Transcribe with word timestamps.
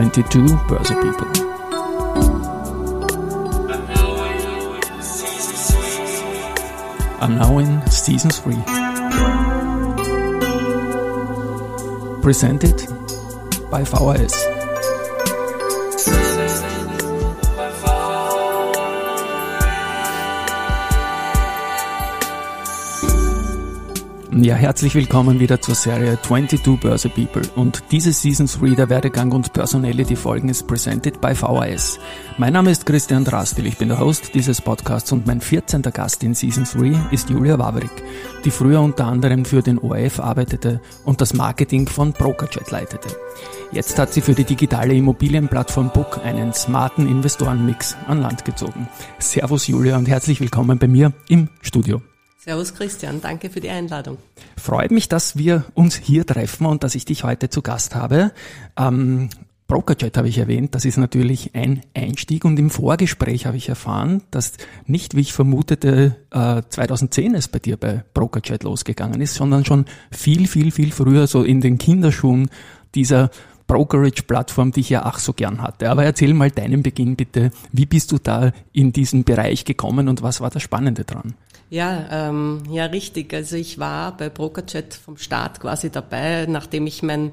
22 0.00 0.56
Börse 0.66 0.94
People. 1.02 1.26
Are 7.20 7.28
now 7.28 7.58
in 7.58 7.86
season 7.90 8.30
3. 8.30 8.54
Presented 12.22 12.86
by 13.70 13.82
VHS. 13.82 14.59
Ja, 24.42 24.54
herzlich 24.54 24.94
willkommen 24.94 25.38
wieder 25.38 25.60
zur 25.60 25.74
Serie 25.74 26.18
22 26.22 26.80
Börse 26.80 27.10
People 27.10 27.42
und 27.56 27.82
diese 27.90 28.10
Season 28.10 28.46
3 28.46 28.74
der 28.74 28.88
Werdegang 28.88 29.32
und 29.32 29.52
Personality 29.52 30.16
Folgen 30.16 30.48
ist 30.48 30.66
presented 30.66 31.20
by 31.20 31.34
VHS. 31.34 31.98
Mein 32.38 32.54
Name 32.54 32.70
ist 32.70 32.86
Christian 32.86 33.22
Drastil, 33.22 33.66
ich 33.66 33.76
bin 33.76 33.88
der 33.88 34.00
Host 34.00 34.32
dieses 34.32 34.62
Podcasts 34.62 35.12
und 35.12 35.26
mein 35.26 35.42
14. 35.42 35.82
Gast 35.82 36.22
in 36.22 36.32
Season 36.32 36.64
3 36.64 37.12
ist 37.12 37.28
Julia 37.28 37.58
Wawrik, 37.58 37.90
die 38.42 38.50
früher 38.50 38.80
unter 38.80 39.08
anderem 39.08 39.44
für 39.44 39.60
den 39.60 39.78
ORF 39.78 40.20
arbeitete 40.20 40.80
und 41.04 41.20
das 41.20 41.34
Marketing 41.34 41.86
von 41.86 42.14
Brokerjet 42.14 42.70
leitete. 42.70 43.10
Jetzt 43.72 43.98
hat 43.98 44.14
sie 44.14 44.22
für 44.22 44.34
die 44.34 44.44
digitale 44.44 44.94
Immobilienplattform 44.94 45.90
Book 45.90 46.18
einen 46.24 46.54
smarten 46.54 47.06
Investorenmix 47.06 47.94
an 48.06 48.22
Land 48.22 48.46
gezogen. 48.46 48.88
Servus 49.18 49.66
Julia 49.66 49.98
und 49.98 50.08
herzlich 50.08 50.40
willkommen 50.40 50.78
bei 50.78 50.88
mir 50.88 51.12
im 51.28 51.50
Studio. 51.60 52.00
Servus 52.42 52.72
Christian, 52.72 53.20
danke 53.20 53.50
für 53.50 53.60
die 53.60 53.68
Einladung. 53.68 54.16
Freut 54.56 54.92
mich, 54.92 55.08
dass 55.08 55.36
wir 55.36 55.66
uns 55.74 55.94
hier 55.94 56.24
treffen 56.24 56.64
und 56.64 56.82
dass 56.82 56.94
ich 56.94 57.04
dich 57.04 57.22
heute 57.22 57.50
zu 57.50 57.60
Gast 57.60 57.94
habe. 57.94 58.32
Ähm, 58.78 59.28
Brokerjet 59.66 60.16
habe 60.16 60.30
ich 60.30 60.38
erwähnt, 60.38 60.74
das 60.74 60.86
ist 60.86 60.96
natürlich 60.96 61.54
ein 61.54 61.82
Einstieg 61.92 62.46
und 62.46 62.58
im 62.58 62.70
Vorgespräch 62.70 63.44
habe 63.44 63.58
ich 63.58 63.68
erfahren, 63.68 64.22
dass 64.30 64.54
nicht, 64.86 65.14
wie 65.14 65.20
ich 65.20 65.34
vermutete, 65.34 66.16
äh, 66.30 66.62
2010 66.66 67.34
es 67.34 67.46
bei 67.46 67.58
dir 67.58 67.76
bei 67.76 68.04
Brokerjet 68.14 68.62
losgegangen 68.62 69.20
ist, 69.20 69.34
sondern 69.34 69.66
schon 69.66 69.84
viel, 70.10 70.48
viel, 70.48 70.70
viel 70.70 70.92
früher, 70.92 71.26
so 71.26 71.42
in 71.42 71.60
den 71.60 71.76
Kinderschuhen 71.76 72.48
dieser 72.94 73.30
Brokerage-Plattform, 73.66 74.72
die 74.72 74.80
ich 74.80 74.88
ja 74.88 75.02
ach 75.04 75.18
so 75.18 75.34
gern 75.34 75.60
hatte. 75.60 75.90
Aber 75.90 76.04
erzähl 76.04 76.32
mal 76.32 76.50
deinen 76.50 76.82
Beginn 76.82 77.16
bitte. 77.16 77.52
Wie 77.70 77.86
bist 77.86 78.10
du 78.12 78.18
da 78.18 78.50
in 78.72 78.92
diesen 78.92 79.24
Bereich 79.24 79.66
gekommen 79.66 80.08
und 80.08 80.22
was 80.22 80.40
war 80.40 80.48
das 80.48 80.62
Spannende 80.62 81.04
dran? 81.04 81.34
Ja, 81.70 82.08
ähm, 82.10 82.64
ja, 82.68 82.86
richtig. 82.86 83.32
Also 83.32 83.56
ich 83.56 83.78
war 83.78 84.16
bei 84.16 84.28
Brokerchat 84.28 84.92
vom 84.92 85.16
Start 85.16 85.60
quasi 85.60 85.88
dabei, 85.88 86.46
nachdem 86.46 86.86
ich 86.88 87.02
mein, 87.04 87.32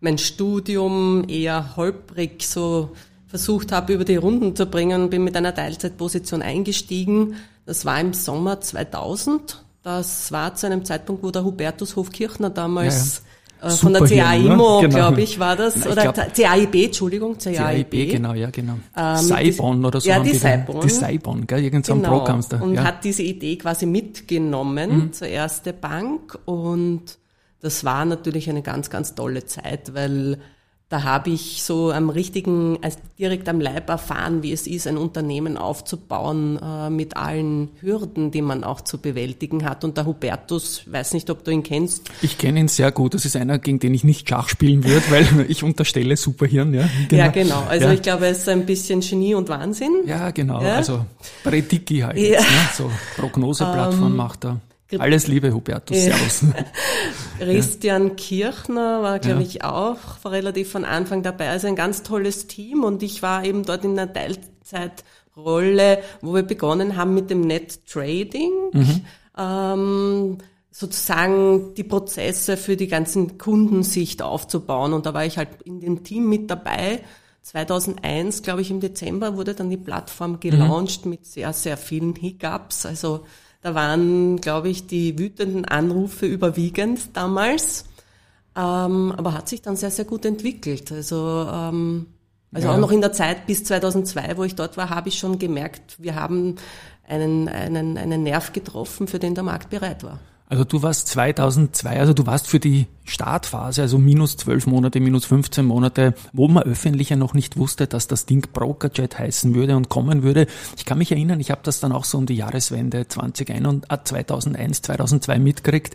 mein 0.00 0.18
Studium 0.18 1.24
eher 1.28 1.76
holprig 1.76 2.42
so 2.42 2.90
versucht 3.28 3.70
habe, 3.70 3.92
über 3.92 4.04
die 4.04 4.16
Runden 4.16 4.56
zu 4.56 4.66
bringen, 4.66 5.08
bin 5.08 5.22
mit 5.22 5.36
einer 5.36 5.54
Teilzeitposition 5.54 6.42
eingestiegen. 6.42 7.36
Das 7.64 7.84
war 7.84 8.00
im 8.00 8.12
Sommer 8.12 8.60
2000. 8.60 9.64
Das 9.84 10.32
war 10.32 10.54
zu 10.56 10.66
einem 10.66 10.84
Zeitpunkt, 10.84 11.22
wo 11.22 11.30
der 11.30 11.44
Hubertus 11.44 11.94
Hofkirchner 11.94 12.50
damals 12.50 13.22
äh, 13.62 13.70
von 13.70 13.92
der 13.92 14.02
CAIMO, 14.02 14.80
ne? 14.80 14.88
genau. 14.88 14.96
glaube 14.96 15.22
ich, 15.22 15.38
war 15.38 15.56
das. 15.56 15.76
Ich 15.76 15.86
oder 15.86 16.12
glaub, 16.12 16.34
CAIB, 16.34 16.74
Entschuldigung, 16.86 17.36
CAIB. 17.38 17.56
CAIB, 17.56 18.10
genau, 18.10 18.34
ja, 18.34 18.50
genau. 18.50 18.74
Ähm, 18.96 19.16
Saibon 19.16 19.84
oder 19.84 20.00
so. 20.00 20.08
Ja, 20.08 20.20
die 20.20 20.34
Saibon. 20.34 20.80
Die 20.80 20.90
Saibon, 20.90 21.46
gell, 21.46 21.64
irgend 21.64 21.86
so 21.86 21.94
ein 21.94 22.02
genau. 22.02 22.18
Programm 22.18 22.44
da. 22.48 22.60
Und 22.60 22.74
ja. 22.74 22.84
hat 22.84 23.04
diese 23.04 23.22
Idee 23.22 23.56
quasi 23.56 23.86
mitgenommen 23.86 24.96
mhm. 24.96 25.12
zur 25.12 25.28
erste 25.28 25.72
Bank 25.72 26.38
und 26.44 27.18
das 27.60 27.84
war 27.84 28.04
natürlich 28.04 28.48
eine 28.50 28.62
ganz, 28.62 28.90
ganz 28.90 29.14
tolle 29.14 29.44
Zeit, 29.46 29.94
weil 29.94 30.38
da 30.88 31.02
habe 31.02 31.30
ich 31.30 31.64
so 31.64 31.90
am 31.90 32.10
richtigen, 32.10 32.78
also 32.80 32.98
direkt 33.18 33.48
am 33.48 33.60
Leib 33.60 33.88
erfahren, 33.88 34.44
wie 34.44 34.52
es 34.52 34.68
ist, 34.68 34.86
ein 34.86 34.96
Unternehmen 34.96 35.56
aufzubauen 35.56 36.60
äh, 36.62 36.90
mit 36.90 37.16
allen 37.16 37.70
Hürden, 37.80 38.30
die 38.30 38.40
man 38.40 38.62
auch 38.62 38.80
zu 38.80 38.98
bewältigen 38.98 39.64
hat. 39.64 39.82
Und 39.82 39.96
der 39.96 40.06
Hubertus, 40.06 40.84
weiß 40.86 41.14
nicht, 41.14 41.28
ob 41.28 41.42
du 41.42 41.50
ihn 41.50 41.64
kennst. 41.64 42.08
Ich 42.22 42.38
kenne 42.38 42.60
ihn 42.60 42.68
sehr 42.68 42.92
gut. 42.92 43.14
Das 43.14 43.24
ist 43.24 43.34
einer, 43.34 43.58
gegen 43.58 43.80
den 43.80 43.94
ich 43.94 44.04
nicht 44.04 44.28
Schach 44.28 44.48
spielen 44.48 44.84
würde, 44.84 45.02
weil 45.10 45.46
ich 45.48 45.64
unterstelle 45.64 46.16
Superhirn. 46.16 46.72
Ja, 46.72 46.88
genau. 47.08 47.22
Ja, 47.22 47.28
genau. 47.32 47.62
Also 47.68 47.86
ja. 47.86 47.92
ich 47.92 48.02
glaube, 48.02 48.26
er 48.26 48.30
ist 48.30 48.48
ein 48.48 48.64
bisschen 48.64 49.00
Genie 49.00 49.34
und 49.34 49.48
Wahnsinn. 49.48 50.02
Ja, 50.06 50.30
genau. 50.30 50.62
Ja? 50.62 50.76
Also 50.76 51.04
Prediki 51.42 51.98
halt. 51.98 52.16
Ja. 52.16 52.22
Jetzt, 52.22 52.42
ne? 52.42 52.68
So 52.76 52.90
Prognoseplattform 53.16 54.12
um, 54.12 54.16
macht 54.16 54.44
er. 54.44 54.60
Alles 54.98 55.26
Liebe, 55.26 55.52
Hubertus. 55.52 55.96
Servus. 55.96 56.44
Christian 57.38 58.16
Kirchner 58.16 59.02
war, 59.02 59.18
glaube 59.18 59.42
ja. 59.42 59.46
ich, 59.46 59.64
auch 59.64 60.24
relativ 60.24 60.70
von 60.70 60.84
Anfang 60.84 61.22
dabei. 61.22 61.48
Also 61.48 61.66
ein 61.66 61.76
ganz 61.76 62.02
tolles 62.02 62.46
Team 62.46 62.84
und 62.84 63.02
ich 63.02 63.22
war 63.22 63.44
eben 63.44 63.64
dort 63.64 63.84
in 63.84 63.98
einer 63.98 64.12
Teilzeitrolle, 64.12 65.98
wo 66.20 66.34
wir 66.34 66.44
begonnen 66.44 66.96
haben 66.96 67.14
mit 67.14 67.30
dem 67.30 67.40
Net 67.40 67.84
Trading. 67.86 68.52
Mhm. 68.72 69.00
Ähm, 69.36 70.38
sozusagen 70.70 71.74
die 71.74 71.84
Prozesse 71.84 72.56
für 72.56 72.76
die 72.76 72.86
ganzen 72.86 73.38
Kundensicht 73.38 74.22
aufzubauen. 74.22 74.92
Und 74.92 75.06
da 75.06 75.14
war 75.14 75.24
ich 75.24 75.38
halt 75.38 75.62
in 75.64 75.80
dem 75.80 76.04
Team 76.04 76.28
mit 76.28 76.50
dabei. 76.50 77.00
2001, 77.42 78.42
glaube 78.42 78.60
ich, 78.60 78.70
im 78.70 78.80
Dezember 78.80 79.36
wurde 79.36 79.54
dann 79.54 79.70
die 79.70 79.76
Plattform 79.78 80.38
gelauncht 80.38 81.06
mhm. 81.06 81.12
mit 81.12 81.26
sehr, 81.26 81.52
sehr 81.52 81.76
vielen 81.76 82.14
Hiccups. 82.14 82.84
Also 82.84 83.24
da 83.66 83.74
waren, 83.74 84.40
glaube 84.40 84.68
ich, 84.68 84.86
die 84.86 85.18
wütenden 85.18 85.64
Anrufe 85.64 86.24
überwiegend 86.24 87.16
damals. 87.16 87.86
Ähm, 88.54 89.12
aber 89.16 89.34
hat 89.34 89.48
sich 89.48 89.60
dann 89.60 89.74
sehr, 89.74 89.90
sehr 89.90 90.04
gut 90.04 90.24
entwickelt. 90.24 90.92
Also, 90.92 91.48
ähm, 91.52 92.06
also 92.52 92.68
ja. 92.68 92.74
auch 92.74 92.78
noch 92.78 92.92
in 92.92 93.00
der 93.00 93.12
Zeit 93.12 93.44
bis 93.48 93.64
2002, 93.64 94.36
wo 94.36 94.44
ich 94.44 94.54
dort 94.54 94.76
war, 94.76 94.90
habe 94.90 95.08
ich 95.08 95.18
schon 95.18 95.40
gemerkt, 95.40 95.96
wir 95.98 96.14
haben 96.14 96.54
einen, 97.08 97.48
einen, 97.48 97.98
einen 97.98 98.22
Nerv 98.22 98.52
getroffen, 98.52 99.08
für 99.08 99.18
den 99.18 99.34
der 99.34 99.42
Markt 99.42 99.68
bereit 99.68 100.04
war. 100.04 100.20
Also 100.48 100.62
du 100.62 100.82
warst 100.82 101.08
2002, 101.08 101.98
also 101.98 102.12
du 102.12 102.24
warst 102.26 102.46
für 102.46 102.60
die 102.60 102.86
Startphase, 103.04 103.82
also 103.82 103.98
minus 103.98 104.36
12 104.36 104.66
Monate, 104.66 105.00
minus 105.00 105.24
15 105.26 105.64
Monate, 105.64 106.14
wo 106.32 106.46
man 106.48 106.64
öffentlich 106.64 107.10
ja 107.10 107.16
noch 107.16 107.34
nicht 107.34 107.56
wusste, 107.56 107.86
dass 107.86 108.06
das 108.06 108.26
Ding 108.26 108.46
Brokerjet 108.52 109.18
heißen 109.18 109.54
würde 109.54 109.76
und 109.76 109.88
kommen 109.88 110.22
würde. 110.22 110.46
Ich 110.76 110.84
kann 110.84 110.98
mich 110.98 111.12
erinnern, 111.12 111.40
ich 111.40 111.50
habe 111.50 111.60
das 111.64 111.80
dann 111.80 111.92
auch 111.92 112.04
so 112.04 112.18
um 112.18 112.26
die 112.26 112.34
Jahreswende 112.36 113.06
2001, 113.08 113.80
2001 114.04 114.82
2002 114.82 115.38
mitgekriegt 115.38 115.94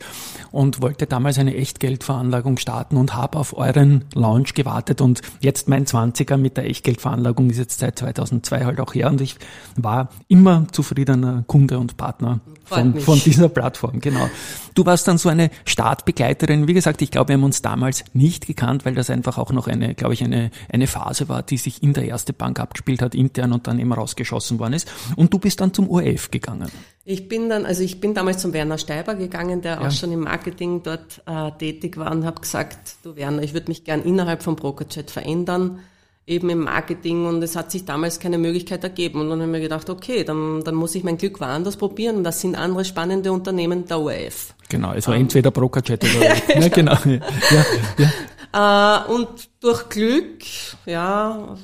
und 0.51 0.81
wollte 0.81 1.05
damals 1.05 1.37
eine 1.37 1.55
Echtgeldveranlagung 1.55 2.57
starten 2.57 2.97
und 2.97 3.15
habe 3.15 3.39
auf 3.39 3.55
euren 3.57 4.05
Launch 4.13 4.53
gewartet 4.53 5.01
und 5.01 5.21
jetzt 5.39 5.67
mein 5.69 5.85
20er 5.85 6.37
mit 6.37 6.57
der 6.57 6.69
Echtgeldveranlagung 6.69 7.49
ist 7.49 7.57
jetzt 7.57 7.79
seit 7.79 7.99
2002 7.99 8.65
halt 8.65 8.79
auch 8.79 8.93
her 8.93 9.09
und 9.09 9.21
ich 9.21 9.35
war 9.75 10.09
immer 10.27 10.65
zufriedener 10.71 11.43
Kunde 11.47 11.77
und 11.77 11.97
Partner 11.97 12.39
von, 12.63 12.99
von 12.99 13.19
dieser 13.19 13.49
Plattform, 13.49 13.99
genau. 13.99 14.29
Du 14.73 14.85
warst 14.85 15.07
dann 15.07 15.17
so 15.17 15.29
eine 15.29 15.49
Startbegleiterin. 15.65 16.67
Wie 16.67 16.73
gesagt, 16.73 17.01
ich 17.01 17.11
glaube, 17.11 17.29
wir 17.29 17.33
haben 17.33 17.43
uns 17.43 17.61
damals 17.61 18.03
nicht 18.13 18.47
gekannt, 18.47 18.85
weil 18.85 18.95
das 18.95 19.09
einfach 19.09 19.37
auch 19.37 19.51
noch 19.51 19.67
eine, 19.67 19.95
glaube 19.95 20.13
ich, 20.13 20.23
eine, 20.23 20.51
eine 20.71 20.87
Phase 20.87 21.29
war, 21.29 21.43
die 21.43 21.57
sich 21.57 21.83
in 21.83 21.93
der 21.93 22.05
erste 22.05 22.33
Bank 22.33 22.59
abgespielt 22.59 23.01
hat, 23.01 23.15
intern 23.15 23.53
und 23.53 23.67
dann 23.67 23.79
eben 23.79 23.91
rausgeschossen 23.91 24.59
worden 24.59 24.73
ist. 24.73 24.91
Und 25.15 25.33
du 25.33 25.39
bist 25.39 25.59
dann 25.61 25.73
zum 25.73 25.89
ORF 25.89 26.31
gegangen. 26.31 26.71
Ich 27.03 27.27
bin 27.27 27.49
dann, 27.49 27.65
also 27.65 27.83
ich 27.83 27.99
bin 27.99 28.13
damals 28.13 28.39
zum 28.39 28.53
Werner 28.53 28.77
Steiber 28.77 29.15
gegangen, 29.15 29.61
der 29.61 29.73
ja. 29.73 29.87
auch 29.87 29.91
schon 29.91 30.11
im 30.11 30.21
Marketing 30.21 30.83
dort 30.83 31.21
äh, 31.25 31.51
tätig 31.57 31.97
war 31.97 32.11
und 32.11 32.25
habe 32.25 32.41
gesagt, 32.41 32.95
du 33.03 33.15
Werner, 33.15 33.41
ich 33.41 33.53
würde 33.53 33.69
mich 33.69 33.83
gern 33.83 34.03
innerhalb 34.03 34.43
von 34.43 34.55
Brokerchat 34.55 35.09
verändern 35.09 35.79
eben 36.27 36.49
im 36.49 36.59
Marketing 36.59 37.25
und 37.25 37.41
es 37.43 37.55
hat 37.55 37.71
sich 37.71 37.85
damals 37.85 38.19
keine 38.19 38.37
Möglichkeit 38.37 38.83
ergeben. 38.83 39.21
Und 39.21 39.29
dann 39.29 39.41
haben 39.41 39.53
wir 39.53 39.59
gedacht, 39.59 39.89
okay, 39.89 40.23
dann, 40.23 40.63
dann 40.63 40.75
muss 40.75 40.95
ich 40.95 41.03
mein 41.03 41.17
Glück 41.17 41.39
woanders 41.41 41.77
probieren 41.77 42.17
und 42.17 42.23
das 42.23 42.41
sind 42.41 42.55
andere 42.55 42.85
spannende 42.85 43.31
Unternehmen 43.31 43.85
der 43.85 43.99
ORF. 43.99 44.53
Genau, 44.69 44.89
also 44.89 45.11
um, 45.11 45.17
entweder 45.17 45.51
Brokerjet 45.51 46.03
oder 46.03 46.25
ORF. 46.29 46.49
ja, 46.49 46.67
genau. 46.69 46.97
Ja, 47.05 47.65
ja. 47.97 49.05
Äh, 49.07 49.11
und 49.11 49.27
durch 49.59 49.89
Glück, 49.89 50.43
ja, 50.85 51.57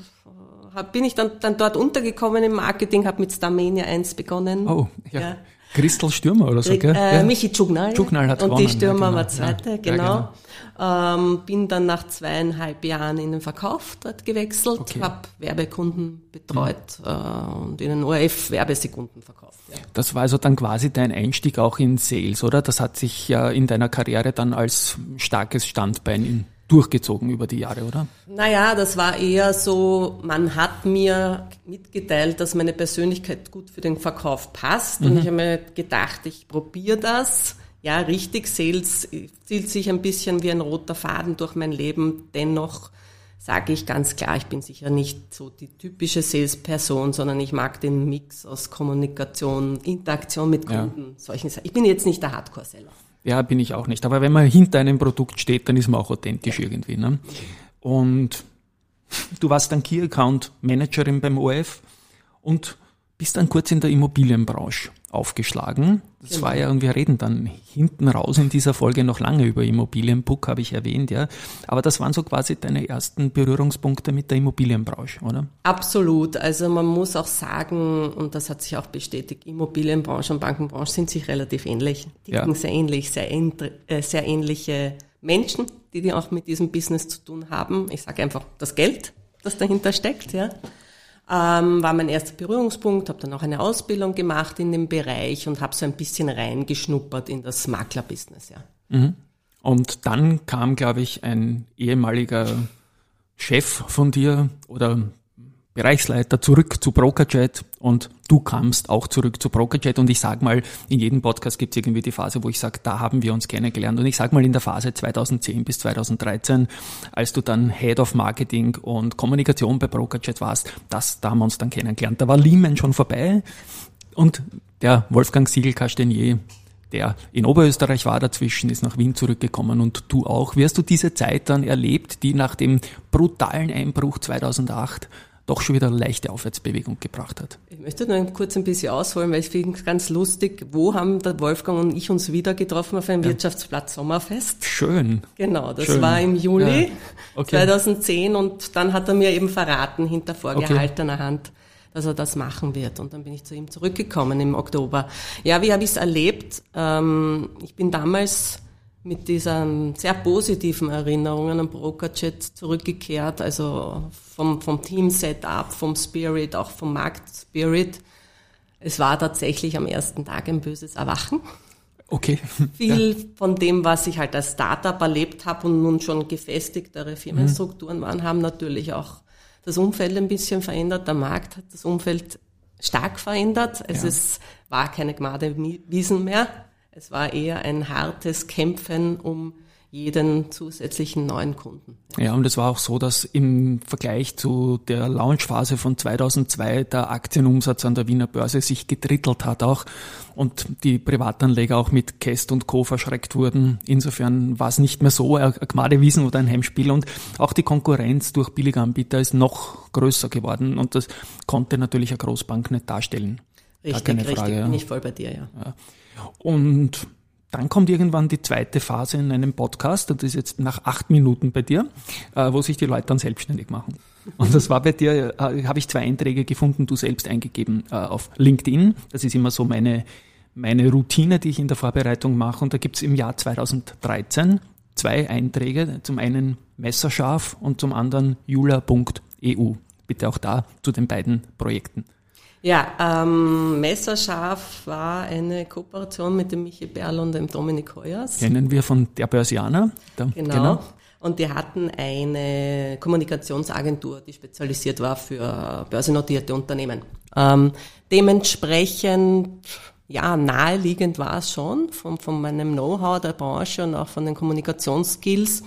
bin 0.91 1.03
ich 1.03 1.15
dann, 1.15 1.31
dann 1.39 1.57
dort 1.57 1.75
untergekommen 1.77 2.43
im 2.43 2.53
Marketing, 2.53 3.05
habe 3.05 3.21
mit 3.21 3.31
Starmania 3.31 3.85
1 3.85 4.13
begonnen. 4.15 4.67
Oh, 4.67 4.87
ja. 5.11 5.19
ja. 5.21 5.37
Christel 5.77 6.09
Stürmer 6.09 6.47
oder 6.47 6.63
so, 6.63 6.75
gell? 6.77 6.95
Äh, 6.95 7.17
ja. 7.17 7.23
Michi 7.23 7.51
Tschugnal. 7.51 7.93
Tschugnal 7.93 8.27
hat 8.29 8.41
Und 8.41 8.49
gewonnen. 8.49 8.65
die 8.65 8.73
Stürmer 8.73 8.99
ja, 8.99 9.05
genau. 9.05 9.17
war 9.17 9.27
zweite, 9.27 9.79
genau. 9.79 10.03
Ja, 10.03 10.33
genau. 10.77 11.15
Ähm, 11.15 11.41
bin 11.45 11.67
dann 11.67 11.85
nach 11.85 12.07
zweieinhalb 12.07 12.83
Jahren 12.83 13.19
in 13.19 13.31
den 13.31 13.41
Verkauf 13.41 13.97
dort 13.99 14.25
gewechselt, 14.25 14.79
okay. 14.79 15.01
habe 15.01 15.27
Werbekunden 15.37 16.23
betreut 16.31 16.99
mhm. 16.99 17.05
äh, 17.05 17.65
und 17.65 17.81
in 17.81 17.89
den 17.89 18.03
ORF 18.03 18.49
Werbesekunden 18.49 19.21
verkauft. 19.21 19.59
Das 19.93 20.15
war 20.15 20.23
also 20.23 20.37
dann 20.37 20.55
quasi 20.55 20.91
dein 20.91 21.11
Einstieg 21.11 21.59
auch 21.59 21.77
in 21.77 21.97
Sales, 21.97 22.43
oder? 22.43 22.61
Das 22.61 22.79
hat 22.79 22.97
sich 22.97 23.27
ja 23.27 23.49
in 23.49 23.67
deiner 23.67 23.89
Karriere 23.89 24.31
dann 24.31 24.53
als 24.53 24.97
starkes 25.17 25.65
Standbein 25.65 26.25
in 26.25 26.45
durchgezogen 26.67 27.29
über 27.29 27.47
die 27.47 27.59
Jahre, 27.59 27.83
oder? 27.83 28.07
Naja, 28.27 28.75
das 28.75 28.97
war 28.97 29.17
eher 29.17 29.53
so, 29.53 30.19
man 30.23 30.55
hat 30.55 30.85
mir 30.85 31.47
mitgeteilt, 31.65 32.39
dass 32.39 32.55
meine 32.55 32.73
Persönlichkeit 32.73 33.51
gut 33.51 33.69
für 33.69 33.81
den 33.81 33.97
Verkauf 33.97 34.53
passt. 34.53 35.01
Mhm. 35.01 35.07
Und 35.07 35.17
ich 35.19 35.27
habe 35.27 35.35
mir 35.35 35.57
gedacht, 35.57 36.25
ich 36.25 36.47
probiere 36.47 36.97
das. 36.97 37.55
Ja, 37.81 37.99
richtig, 37.99 38.47
Sales 38.47 39.07
zieht 39.45 39.69
sich 39.69 39.89
ein 39.89 40.01
bisschen 40.01 40.43
wie 40.43 40.51
ein 40.51 40.61
roter 40.61 40.95
Faden 40.95 41.37
durch 41.37 41.55
mein 41.55 41.71
Leben. 41.71 42.29
Dennoch 42.33 42.91
sage 43.37 43.71
ich 43.71 43.85
ganz 43.85 44.15
klar, 44.15 44.35
ich 44.35 44.47
bin 44.47 44.61
sicher 44.61 44.89
nicht 44.89 45.33
so 45.33 45.49
die 45.49 45.69
typische 45.69 46.21
Salesperson, 46.21 47.13
sondern 47.13 47.39
ich 47.39 47.53
mag 47.53 47.79
den 47.79 48.09
Mix 48.09 48.45
aus 48.45 48.69
Kommunikation, 48.69 49.77
Interaktion 49.77 50.49
mit 50.49 50.65
Kunden, 50.65 51.01
ja. 51.01 51.13
solchen 51.15 51.49
Sachen. 51.49 51.65
Ich 51.65 51.71
bin 51.71 51.85
jetzt 51.85 52.05
nicht 52.05 52.21
der 52.21 52.33
Hardcore-Seller. 52.33 52.91
Ja, 53.23 53.41
bin 53.41 53.59
ich 53.59 53.73
auch 53.73 53.87
nicht. 53.87 54.05
Aber 54.05 54.21
wenn 54.21 54.31
man 54.31 54.47
hinter 54.47 54.79
einem 54.79 54.99
Produkt 54.99 55.39
steht, 55.39 55.67
dann 55.67 55.77
ist 55.77 55.87
man 55.87 55.99
auch 55.99 56.11
authentisch 56.11 56.59
irgendwie. 56.59 56.97
Ne? 56.97 57.19
Und 57.81 58.43
du 59.39 59.49
warst 59.49 59.71
dann 59.71 59.83
Key 59.83 60.01
Account 60.01 60.51
Managerin 60.61 61.21
beim 61.21 61.37
OF 61.37 61.81
und 62.41 62.77
bist 63.17 63.37
dann 63.37 63.49
kurz 63.49 63.71
in 63.71 63.79
der 63.79 63.89
Immobilienbranche 63.89 64.89
aufgeschlagen. 65.17 66.01
Das 66.21 66.31
genau. 66.31 66.43
war 66.43 66.55
ja, 66.55 66.69
und 66.69 66.81
wir 66.81 66.95
reden 66.95 67.17
dann 67.17 67.45
hinten 67.45 68.07
raus 68.07 68.37
in 68.37 68.49
dieser 68.49 68.73
Folge 68.73 69.03
noch 69.03 69.19
lange 69.19 69.45
über 69.45 69.63
Immobilienbook, 69.63 70.47
habe 70.47 70.61
ich 70.61 70.73
erwähnt, 70.73 71.11
ja. 71.11 71.27
Aber 71.67 71.81
das 71.81 71.99
waren 71.99 72.13
so 72.13 72.23
quasi 72.23 72.55
deine 72.55 72.87
ersten 72.87 73.31
Berührungspunkte 73.31 74.11
mit 74.11 74.29
der 74.31 74.37
Immobilienbranche, 74.37 75.23
oder? 75.23 75.47
Absolut. 75.63 76.37
Also 76.37 76.69
man 76.69 76.85
muss 76.85 77.15
auch 77.15 77.27
sagen, 77.27 78.09
und 78.09 78.35
das 78.35 78.49
hat 78.49 78.61
sich 78.61 78.77
auch 78.77 78.87
bestätigt, 78.87 79.45
Immobilienbranche 79.45 80.33
und 80.33 80.39
Bankenbranche 80.39 80.91
sind 80.91 81.09
sich 81.09 81.27
relativ 81.27 81.65
ähnlich. 81.65 82.07
Die 82.25 82.31
ja. 82.31 82.53
sehr 82.53 82.71
ähnlich, 82.71 83.11
sehr, 83.11 83.31
äh, 83.31 84.01
sehr 84.01 84.25
ähnliche 84.25 84.93
Menschen, 85.21 85.65
die, 85.93 86.01
die 86.01 86.13
auch 86.13 86.31
mit 86.31 86.47
diesem 86.47 86.71
Business 86.71 87.07
zu 87.07 87.23
tun 87.23 87.49
haben. 87.49 87.87
Ich 87.91 88.03
sage 88.03 88.23
einfach 88.23 88.45
das 88.57 88.75
Geld, 88.75 89.13
das 89.43 89.57
dahinter 89.57 89.91
steckt, 89.91 90.33
ja 90.33 90.49
ähm, 91.29 91.83
war 91.83 91.93
mein 91.93 92.09
erster 92.09 92.33
Berührungspunkt, 92.33 93.09
habe 93.09 93.19
dann 93.19 93.33
auch 93.33 93.43
eine 93.43 93.59
Ausbildung 93.59 94.15
gemacht 94.15 94.59
in 94.59 94.71
dem 94.71 94.87
Bereich 94.87 95.47
und 95.47 95.59
habe 95.59 95.75
so 95.75 95.85
ein 95.85 95.93
bisschen 95.93 96.29
reingeschnuppert 96.29 97.29
in 97.29 97.43
das 97.43 97.67
Maklerbusiness, 97.67 98.49
ja. 98.49 98.63
Mhm. 98.89 99.15
Und 99.61 100.05
dann 100.05 100.45
kam, 100.45 100.75
glaube 100.77 101.01
ich, 101.01 101.23
ein 101.23 101.65
ehemaliger 101.75 102.47
Chef 103.35 103.65
von 103.65 104.11
dir 104.11 104.49
oder 104.67 105.01
Bereichsleiter 105.77 106.41
zurück 106.41 106.83
zu 106.83 106.91
BrokerJet 106.91 107.63
und 107.77 108.09
du 108.27 108.39
kamst 108.39 108.89
auch 108.89 109.05
zurück 109.07 109.39
zu 109.39 109.51
BrokerJet 109.51 109.99
und 109.99 110.09
ich 110.09 110.19
sag 110.19 110.41
mal, 110.41 110.63
in 110.89 110.99
jedem 110.99 111.21
Podcast 111.21 111.59
gibt 111.59 111.75
es 111.75 111.77
irgendwie 111.77 112.01
die 112.01 112.11
Phase, 112.11 112.43
wo 112.43 112.49
ich 112.49 112.57
sage, 112.57 112.79
da 112.81 112.99
haben 112.99 113.21
wir 113.21 113.31
uns 113.31 113.47
kennengelernt 113.47 113.99
und 113.99 114.07
ich 114.07 114.15
sag 114.15 114.33
mal 114.33 114.43
in 114.43 114.53
der 114.53 114.59
Phase 114.59 114.91
2010 114.91 115.63
bis 115.65 115.77
2013, 115.77 116.67
als 117.11 117.31
du 117.31 117.41
dann 117.41 117.69
Head 117.69 117.99
of 117.99 118.15
Marketing 118.15 118.75
und 118.81 119.17
Kommunikation 119.17 119.77
bei 119.77 119.85
BrokerJet 119.85 120.41
warst, 120.41 120.73
das, 120.89 121.19
da 121.19 121.29
haben 121.29 121.37
wir 121.37 121.43
uns 121.43 121.59
dann 121.59 121.69
kennengelernt. 121.69 122.21
Da 122.21 122.27
war 122.27 122.37
Lehman 122.37 122.75
schon 122.75 122.93
vorbei 122.93 123.43
und 124.15 124.41
der 124.81 125.05
Wolfgang 125.11 125.47
Siegel-Castenier 125.47 126.39
der 126.91 127.15
in 127.33 127.45
Oberösterreich 127.45 128.05
war 128.05 128.19
dazwischen, 128.19 128.69
ist 128.69 128.81
nach 128.81 128.97
Wien 128.97 129.13
zurückgekommen 129.13 129.81
und 129.81 130.05
du 130.07 130.25
auch. 130.25 130.55
Wie 130.55 130.63
hast 130.63 130.77
du 130.77 130.81
diese 130.81 131.13
Zeit 131.13 131.49
dann 131.49 131.63
erlebt, 131.63 132.23
die 132.23 132.33
nach 132.33 132.55
dem 132.55 132.79
brutalen 133.11 133.69
Einbruch 133.71 134.19
2008 134.19 135.09
doch 135.47 135.61
schon 135.61 135.75
wieder 135.75 135.87
eine 135.87 135.97
leichte 135.97 136.29
Aufwärtsbewegung 136.29 136.97
gebracht 136.99 137.41
hat. 137.41 137.57
Ich 137.69 137.79
möchte 137.79 138.05
nur 138.05 138.23
kurz 138.33 138.55
ein 138.57 138.65
bisschen 138.65 138.91
ausholen, 138.91 139.31
weil 139.31 139.39
ich 139.39 139.49
finde 139.49 139.77
es 139.77 139.85
ganz 139.85 140.09
lustig, 140.09 140.67
wo 140.71 140.93
haben 140.93 141.19
der 141.19 141.39
Wolfgang 141.39 141.79
und 141.79 141.97
ich 141.97 142.11
uns 142.11 142.31
wieder 142.31 142.53
getroffen 142.53 142.99
auf 142.99 143.09
einem 143.09 143.23
ja. 143.23 143.29
Wirtschaftsplatz 143.29 143.95
Sommerfest. 143.95 144.65
Schön. 144.65 145.21
Genau, 145.35 145.71
das 145.71 145.85
Schön. 145.85 146.01
war 146.01 146.19
im 146.19 146.35
Juli 146.35 146.83
ja. 146.83 146.89
okay. 147.35 147.55
2010 147.55 148.35
und 148.35 148.75
dann 148.75 148.91
hat 148.91 149.07
er 149.07 149.13
mir 149.13 149.31
eben 149.31 149.47
verraten 149.47 150.05
hinter 150.05 150.35
vorgehaltener 150.35 151.13
okay. 151.13 151.23
Hand, 151.23 151.51
dass 151.93 152.05
er 152.05 152.13
das 152.13 152.35
machen 152.35 152.75
wird. 152.75 152.99
Und 152.99 153.13
dann 153.13 153.23
bin 153.23 153.33
ich 153.33 153.45
zu 153.45 153.55
ihm 153.55 153.71
zurückgekommen 153.71 154.41
im 154.41 154.53
Oktober. 154.53 155.07
Ja, 155.45 155.61
wie 155.61 155.71
habe 155.71 155.83
ich 155.83 155.91
es 155.91 155.97
erlebt? 155.97 156.61
Ähm, 156.75 157.51
ich 157.63 157.73
bin 157.73 157.89
damals 157.89 158.59
mit 159.07 159.27
diesen 159.27 159.95
sehr 159.95 160.13
positiven 160.13 160.89
Erinnerungen 160.89 161.59
an 161.59 161.69
Brokerjet 161.69 162.43
zurückgekehrt, 162.43 163.41
also 163.41 164.11
vom, 164.35 164.61
vom 164.61 164.81
Team-Setup, 164.81 165.71
vom 165.71 165.95
Spirit, 165.95 166.55
auch 166.55 166.69
vom 166.69 166.93
Markt-Spirit. 166.93 167.99
Es 168.79 168.99
war 168.99 169.17
tatsächlich 169.17 169.77
am 169.77 169.87
ersten 169.87 170.25
Tag 170.25 170.49
ein 170.49 170.61
böses 170.61 170.95
Erwachen. 170.95 171.41
Okay. 172.09 172.39
Viel 172.73 173.17
ja. 173.17 173.25
von 173.35 173.55
dem, 173.55 173.83
was 173.83 174.07
ich 174.07 174.19
halt 174.19 174.35
als 174.35 174.51
Startup 174.51 174.99
erlebt 175.01 175.45
habe 175.45 175.67
und 175.67 175.81
nun 175.81 176.01
schon 176.01 176.27
gefestigtere 176.27 177.15
Firmenstrukturen 177.15 178.01
waren, 178.01 178.23
haben 178.23 178.39
natürlich 178.39 178.93
auch 178.93 179.21
das 179.63 179.77
Umfeld 179.77 180.17
ein 180.17 180.27
bisschen 180.27 180.61
verändert. 180.61 181.07
Der 181.07 181.13
Markt 181.13 181.57
hat 181.57 181.65
das 181.71 181.85
Umfeld 181.85 182.39
stark 182.79 183.19
verändert. 183.19 183.83
Es 183.87 184.03
ja. 184.03 184.09
ist, 184.09 184.39
war 184.69 184.91
keine 184.91 185.13
Gnade 185.13 185.55
Wiesen 185.87 186.23
mehr. 186.23 186.47
Es 186.97 187.11
war 187.11 187.31
eher 187.31 187.59
ein 187.59 187.89
hartes 187.89 188.47
Kämpfen 188.47 189.17
um 189.17 189.53
jeden 189.91 190.51
zusätzlichen 190.51 191.27
neuen 191.27 191.55
Kunden. 191.55 191.95
Ja, 192.17 192.33
und 192.33 192.43
es 192.43 192.57
war 192.57 192.71
auch 192.71 192.79
so, 192.79 192.97
dass 192.97 193.23
im 193.23 193.81
Vergleich 193.85 194.35
zu 194.35 194.79
der 194.79 195.07
Launchphase 195.07 195.77
von 195.77 195.95
2002 195.95 196.85
der 196.85 197.11
Aktienumsatz 197.11 197.85
an 197.85 197.93
der 197.93 198.07
Wiener 198.07 198.25
Börse 198.25 198.61
sich 198.61 198.87
gedrittelt 198.87 199.45
hat 199.45 199.61
auch 199.61 199.85
und 200.33 200.65
die 200.83 200.97
Privatanleger 200.97 201.77
auch 201.77 201.91
mit 201.91 202.19
Kest 202.19 202.51
und 202.51 202.65
Co. 202.65 202.83
verschreckt 202.83 203.35
wurden. 203.35 203.77
Insofern 203.85 204.59
war 204.59 204.69
es 204.69 204.79
nicht 204.79 205.03
mehr 205.03 205.11
so 205.11 205.35
ein 205.35 205.53
Gmadewiesen 205.53 206.25
oder 206.25 206.39
ein 206.39 206.49
Heimspiel 206.49 206.89
und 206.89 207.05
auch 207.37 207.53
die 207.53 207.63
Konkurrenz 207.63 208.33
durch 208.33 208.49
billige 208.49 208.81
Anbieter 208.81 209.19
ist 209.19 209.35
noch 209.35 209.91
größer 209.91 210.29
geworden 210.29 210.79
und 210.79 210.95
das 210.95 211.07
konnte 211.45 211.77
natürlich 211.77 212.09
eine 212.09 212.17
Großbank 212.17 212.71
nicht 212.71 212.89
darstellen. 212.89 213.39
Richtig, 213.87 214.03
keine 214.03 214.23
Frage, 214.23 214.41
richtig, 214.41 214.55
ja. 214.55 214.63
bin 214.65 214.73
ich 214.73 214.85
voll 214.85 215.01
bei 215.01 215.11
dir, 215.11 215.31
ja. 215.31 215.47
ja. 215.63 215.73
Und 216.39 217.07
dann 217.51 217.69
kommt 217.69 217.89
irgendwann 217.89 218.27
die 218.27 218.41
zweite 218.41 218.79
Phase 218.79 219.17
in 219.17 219.31
einem 219.31 219.53
Podcast, 219.53 220.11
und 220.11 220.21
das 220.21 220.29
ist 220.29 220.35
jetzt 220.35 220.59
nach 220.59 220.83
acht 220.83 221.09
Minuten 221.09 221.51
bei 221.51 221.61
dir, 221.61 221.87
äh, 222.35 222.51
wo 222.51 222.61
sich 222.61 222.77
die 222.77 222.85
Leute 222.85 223.07
dann 223.07 223.19
selbstständig 223.19 223.69
machen. 223.69 223.95
Und 224.35 224.53
das 224.53 224.69
war 224.69 224.81
bei 224.81 224.91
dir, 224.91 225.33
äh, 225.39 225.63
habe 225.63 225.79
ich 225.79 225.87
zwei 225.87 226.01
Einträge 226.01 226.43
gefunden, 226.43 226.85
du 226.85 226.95
selbst 226.97 227.27
eingegeben 227.27 227.85
äh, 227.91 227.95
auf 227.95 228.29
LinkedIn. 228.35 228.95
Das 229.11 229.23
ist 229.23 229.33
immer 229.33 229.51
so 229.51 229.63
meine, 229.63 230.03
meine 230.53 230.91
Routine, 230.91 231.39
die 231.39 231.49
ich 231.49 231.59
in 231.59 231.69
der 231.69 231.77
Vorbereitung 231.77 232.37
mache. 232.37 232.63
Und 232.65 232.73
da 232.73 232.77
gibt 232.77 232.97
es 232.97 233.03
im 233.03 233.15
Jahr 233.15 233.37
2013 233.37 234.59
zwei 234.95 235.29
Einträge. 235.29 236.01
Zum 236.03 236.19
einen 236.19 236.57
Messerscharf 236.75 237.55
und 237.61 237.79
zum 237.79 237.93
anderen 237.93 238.35
jula.eu. 238.45 239.73
Bitte 240.07 240.27
auch 240.27 240.37
da 240.37 240.65
zu 240.83 240.91
den 240.91 241.07
beiden 241.07 241.43
Projekten. 241.57 242.03
Ja, 242.67 242.85
ähm, 242.99 243.79
Messerscharf 243.79 244.81
war 244.83 245.21
eine 245.21 245.65
Kooperation 245.67 246.35
mit 246.35 246.51
dem 246.51 246.63
Michi 246.63 246.85
Berl 246.85 247.17
und 247.21 247.31
dem 247.31 247.47
Dominik 247.47 247.95
Heuers. 247.95 248.39
Kennen 248.39 248.69
wir 248.69 248.83
von 248.83 249.07
der 249.15 249.25
Börsianer. 249.27 249.89
Der, 250.17 250.25
genau. 250.25 250.53
genau. 250.53 250.79
Und 251.21 251.39
die 251.39 251.47
hatten 251.47 251.89
eine 251.91 252.97
Kommunikationsagentur, 252.99 254.19
die 254.19 254.33
spezialisiert 254.33 254.99
war 254.99 255.15
für 255.15 255.87
börsennotierte 255.89 256.53
Unternehmen. 256.53 257.03
Ähm, 257.37 257.71
dementsprechend, 258.11 259.65
ja, 260.09 260.35
naheliegend 260.35 261.17
war 261.19 261.37
es 261.37 261.49
schon 261.49 261.93
von, 261.93 262.17
von 262.17 262.41
meinem 262.41 262.73
Know-how 262.73 263.21
der 263.21 263.31
Branche 263.31 263.85
und 263.85 263.95
auch 263.95 264.09
von 264.09 264.25
den 264.25 264.35
Kommunikationsskills. 264.35 265.63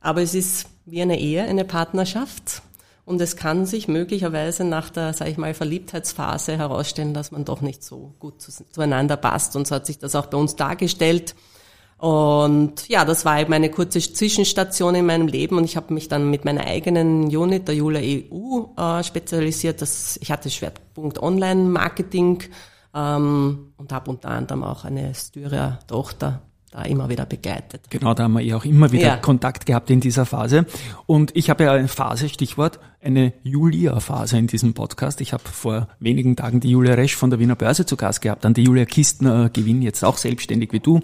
Aber 0.00 0.20
es 0.20 0.34
ist 0.34 0.66
wie 0.84 1.00
eine 1.00 1.16
Ehe, 1.16 1.44
eine 1.44 1.64
Partnerschaft. 1.64 2.60
Und 3.04 3.20
es 3.20 3.36
kann 3.36 3.66
sich 3.66 3.86
möglicherweise 3.86 4.64
nach 4.64 4.88
der, 4.88 5.12
sage 5.12 5.30
ich 5.30 5.36
mal, 5.36 5.52
Verliebtheitsphase 5.52 6.56
herausstellen, 6.56 7.12
dass 7.12 7.32
man 7.32 7.44
doch 7.44 7.60
nicht 7.60 7.84
so 7.84 8.14
gut 8.18 8.40
zueinander 8.40 9.18
passt. 9.18 9.56
Und 9.56 9.66
so 9.66 9.74
hat 9.74 9.86
sich 9.86 9.98
das 9.98 10.14
auch 10.14 10.26
bei 10.26 10.38
uns 10.38 10.56
dargestellt. 10.56 11.34
Und 11.98 12.88
ja, 12.88 13.04
das 13.04 13.24
war 13.24 13.40
eben 13.40 13.52
eine 13.52 13.70
kurze 13.70 14.00
Zwischenstation 14.00 14.94
in 14.94 15.06
meinem 15.06 15.26
Leben 15.26 15.56
und 15.56 15.64
ich 15.64 15.76
habe 15.76 15.94
mich 15.94 16.08
dann 16.08 16.28
mit 16.28 16.44
meiner 16.44 16.66
eigenen 16.66 17.24
Unit, 17.34 17.68
der 17.68 17.76
Jula 17.76 18.00
EU, 18.00 18.64
äh, 18.76 19.02
spezialisiert. 19.04 19.80
Das, 19.80 20.18
ich 20.20 20.30
hatte 20.30 20.50
Schwerpunkt 20.50 21.22
Online-Marketing 21.22 22.42
ähm, 22.94 23.72
und 23.76 23.92
habe 23.92 24.10
unter 24.10 24.30
anderem 24.30 24.64
auch 24.64 24.84
eine 24.84 25.14
Styria-Tochter 25.14 26.42
da 26.74 26.82
immer 26.82 27.08
wieder 27.08 27.24
begleitet. 27.24 27.88
Genau, 27.88 28.14
da 28.14 28.24
haben 28.24 28.32
wir 28.32 28.40
ja 28.40 28.56
auch 28.56 28.64
immer 28.64 28.90
wieder 28.90 29.06
ja. 29.06 29.16
Kontakt 29.16 29.64
gehabt 29.64 29.90
in 29.90 30.00
dieser 30.00 30.26
Phase. 30.26 30.66
Und 31.06 31.30
ich 31.36 31.48
habe 31.48 31.64
ja 31.64 31.72
eine 31.72 31.86
Phase, 31.86 32.28
Stichwort, 32.28 32.80
eine 33.00 33.32
Julia-Phase 33.44 34.38
in 34.38 34.48
diesem 34.48 34.74
Podcast. 34.74 35.20
Ich 35.20 35.32
habe 35.32 35.44
vor 35.44 35.86
wenigen 36.00 36.34
Tagen 36.34 36.58
die 36.58 36.70
Julia 36.70 36.94
Resch 36.94 37.14
von 37.14 37.30
der 37.30 37.38
Wiener 37.38 37.54
Börse 37.54 37.86
zu 37.86 37.96
Gast 37.96 38.22
gehabt, 38.22 38.44
dann 38.44 38.54
die 38.54 38.64
Julia 38.64 38.86
Kistner 38.86 39.50
Gewinn, 39.50 39.82
jetzt 39.82 40.04
auch 40.04 40.16
selbstständig 40.16 40.72
wie 40.72 40.80
du. 40.80 41.00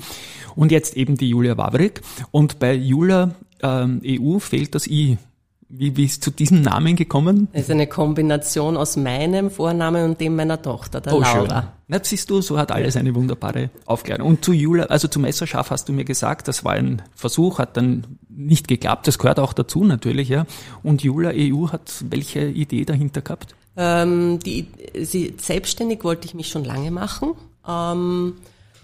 Und 0.57 0.73
jetzt 0.73 0.97
eben 0.97 1.17
die 1.17 1.29
Julia 1.29 1.57
Wawrik. 1.57 2.00
Und 2.33 2.59
bei 2.59 2.75
Julia 2.75 3.37
ähm, 3.62 4.03
EU 4.05 4.41
fehlt 4.41 4.75
das 4.75 4.89
I 4.89 5.19
wie, 5.71 5.97
wie 5.97 6.05
ist 6.05 6.23
zu 6.25 6.31
diesem 6.31 6.62
Namen 6.62 6.97
gekommen? 6.97 7.49
Es 7.53 7.62
ist 7.62 7.71
eine 7.71 7.87
Kombination 7.87 8.77
aus 8.77 8.97
meinem 8.97 9.50
Vornamen 9.50 10.05
und 10.05 10.21
dem 10.21 10.35
meiner 10.35 10.61
Tochter, 10.61 11.00
der 11.00 11.15
oh, 11.15 11.21
Laura. 11.21 11.62
Schön. 11.62 11.71
Na, 11.89 12.00
siehst 12.03 12.29
du, 12.29 12.41
so 12.41 12.59
hat 12.59 12.73
alles 12.73 12.97
eine 12.97 13.15
wunderbare 13.15 13.71
Aufklärung. 13.87 14.27
Und 14.27 14.45
zu 14.45 14.53
Jula, 14.53 14.85
also 14.85 15.09
zum 15.09 15.23
Messerschaf 15.23 15.71
hast 15.71 15.89
du 15.89 15.93
mir 15.93 16.05
gesagt, 16.05 16.49
das 16.49 16.65
war 16.65 16.73
ein 16.73 17.03
Versuch, 17.15 17.59
hat 17.59 17.77
dann 17.77 18.05
nicht 18.29 18.69
geklappt. 18.69 19.07
Das 19.07 19.19
gehört 19.19 19.39
auch 19.39 19.53
dazu 19.53 19.85
natürlich, 19.85 20.29
ja. 20.29 20.45
Und 20.83 21.03
Jula 21.03 21.31
EU 21.35 21.69
hat 21.69 22.05
welche 22.09 22.47
Idee 22.47 22.85
dahinter 22.85 23.21
gehabt? 23.21 23.55
Ähm, 23.77 24.41
die, 24.41 24.67
sie, 25.00 25.35
selbstständig 25.39 26.03
wollte 26.03 26.27
ich 26.27 26.35
mich 26.35 26.49
schon 26.49 26.65
lange 26.65 26.91
machen. 26.91 27.33
Ähm, 27.67 28.35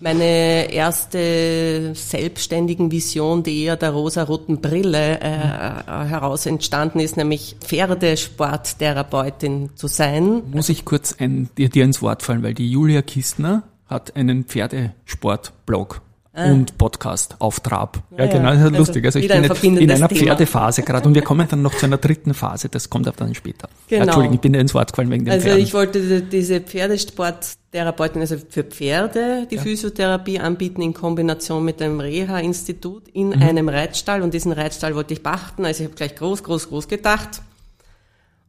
meine 0.00 0.73
erste 0.73 1.93
selbstständigen 1.95 2.91
Vision, 2.91 3.43
die 3.43 3.65
eher 3.65 3.76
der 3.76 3.91
rosa-roten 3.91 4.61
Brille 4.61 5.21
äh, 5.21 5.29
heraus 5.29 6.47
entstanden 6.47 7.00
ist, 7.00 7.17
nämlich 7.17 7.57
Pferdesporttherapeutin 7.61 9.71
zu 9.75 9.87
sein. 9.87 10.43
Muss 10.53 10.69
ich 10.69 10.85
kurz 10.85 11.15
ein, 11.19 11.49
dir, 11.57 11.69
dir 11.69 11.85
ins 11.85 12.03
Wort 12.03 12.23
fallen, 12.23 12.43
weil 12.43 12.55
die 12.55 12.71
Julia 12.71 13.03
Kistner 13.03 13.62
hat 13.87 14.17
einen 14.17 14.45
Pferdesportblog 14.45 16.03
ah. 16.37 16.52
und 16.52 16.78
Podcast 16.78 17.37
auf 17.38 17.61
Trab. 17.61 18.02
Ja, 18.16 18.25
ja 18.25 18.33
genau, 18.33 18.50
das 18.50 18.59
ist 18.59 18.64
also 18.64 18.76
lustig. 18.76 19.05
Also 19.07 19.19
ich 19.19 19.28
bin 19.28 19.43
jetzt 19.43 19.64
in 19.64 19.90
einer 19.90 20.09
Pferdephase 20.09 20.83
gerade 20.83 21.09
und 21.09 21.14
wir 21.14 21.23
kommen 21.25 21.47
dann 21.49 21.62
noch 21.62 21.75
zu 21.75 21.87
einer 21.87 21.97
dritten 21.97 22.35
Phase, 22.35 22.69
das 22.69 22.90
kommt 22.90 23.09
aber 23.09 23.16
dann 23.16 23.35
später. 23.35 23.69
Genau. 23.88 24.05
Entschuldigung, 24.05 24.35
ich 24.35 24.40
bin 24.40 24.52
dir 24.52 24.61
ins 24.61 24.75
Wort 24.75 24.93
gefallen 24.93 25.11
wegen 25.11 25.25
dem 25.25 25.33
Also 25.33 25.47
Pferden. 25.47 25.62
ich 25.62 25.75
wollte 25.75 26.23
diese 26.23 26.61
Pferdesporttherapeutin, 26.61 28.21
also 28.21 28.37
für 28.49 28.64
Pferde, 28.64 29.47
die 29.50 29.57
ja. 29.57 29.62
Physiotherapie 29.62 30.38
anbieten 30.38 30.83
in 30.83 30.95
Kombination 30.95 31.64
mit 31.64 31.81
einem 31.83 32.00
Reha-Institut 32.00 33.09
in 33.09 33.28
mhm. 33.28 33.43
einem 33.43 33.69
Reitstall 33.69 34.23
und 34.23 34.35
diesen 34.35 34.52
Reitstall 34.52 34.95
wollte 34.95 35.14
ich 35.14 35.23
pachten, 35.23 35.64
also 35.64 35.83
ich 35.83 35.88
habe 35.88 35.97
gleich 35.97 36.14
groß, 36.14 36.45
groß, 36.45 36.69
groß 36.69 36.88
gedacht. 36.88 37.43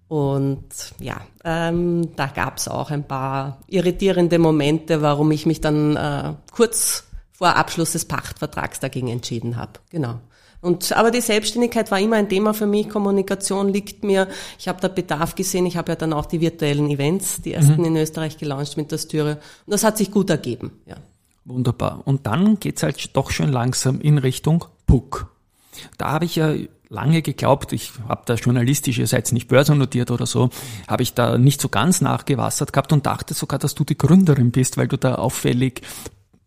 Und 0.09 0.63
ja, 0.99 1.19
ähm, 1.43 2.15
da 2.15 2.27
gab 2.27 2.57
es 2.57 2.69
auch 2.69 2.91
ein 2.91 3.03
paar 3.05 3.59
irritierende 3.67 4.39
Momente, 4.39 5.01
warum 5.01 5.31
ich 5.31 5.45
mich 5.45 5.59
dann 5.59 5.97
äh, 5.97 6.33
kurz 6.53 7.03
vor 7.37 7.55
Abschluss 7.55 7.91
des 7.91 8.05
Pachtvertrags 8.05 8.79
dagegen 8.79 9.09
entschieden 9.09 9.57
habe. 9.57 9.73
Genau. 9.91 10.19
Und 10.59 10.91
aber 10.93 11.11
die 11.11 11.21
Selbstständigkeit 11.21 11.91
war 11.91 11.99
immer 11.99 12.15
ein 12.15 12.29
Thema 12.29 12.55
für 12.55 12.65
mich. 12.65 12.89
Kommunikation 12.89 13.69
liegt 13.69 14.03
mir. 14.03 14.27
Ich 14.57 14.67
habe 14.67 14.81
da 14.81 14.87
Bedarf 14.87 15.35
gesehen. 15.35 15.67
Ich 15.67 15.77
habe 15.77 15.91
ja 15.91 15.95
dann 15.95 16.13
auch 16.13 16.25
die 16.25 16.41
virtuellen 16.41 16.89
Events, 16.89 17.43
die 17.43 17.53
ersten 17.53 17.77
mhm. 17.77 17.85
in 17.85 17.97
Österreich 17.97 18.39
gelauncht 18.39 18.75
mit 18.75 18.91
der 18.91 18.97
Stüre. 18.97 19.35
Und 19.67 19.71
das 19.71 19.83
hat 19.83 19.99
sich 19.99 20.09
gut 20.09 20.31
ergeben. 20.31 20.71
Ja. 20.87 20.95
Wunderbar. 21.45 22.01
Und 22.05 22.25
dann 22.25 22.59
geht's 22.59 22.81
halt 22.81 23.15
doch 23.15 23.29
schon 23.29 23.51
langsam 23.51 24.01
in 24.01 24.17
Richtung 24.17 24.65
Puck. 24.87 25.27
Da 25.99 26.13
habe 26.13 26.25
ich 26.25 26.37
ja 26.37 26.55
lange 26.89 27.21
geglaubt, 27.21 27.71
ich 27.71 27.91
habe 28.07 28.23
da 28.25 28.33
journalistisch, 28.33 28.97
ihr 28.97 29.07
seid 29.07 29.31
nicht 29.31 29.47
börsennotiert 29.47 30.09
oder 30.09 30.25
so, 30.25 30.49
habe 30.87 31.03
ich 31.03 31.13
da 31.13 31.37
nicht 31.37 31.61
so 31.61 31.69
ganz 31.69 32.01
nachgewassert 32.01 32.73
gehabt 32.73 32.93
und 32.93 33.05
dachte 33.05 33.33
sogar, 33.33 33.59
dass 33.59 33.75
du 33.75 33.83
die 33.83 33.97
Gründerin 33.97 34.51
bist, 34.51 34.77
weil 34.77 34.87
du 34.87 34.97
da 34.97 35.15
auffällig 35.15 35.81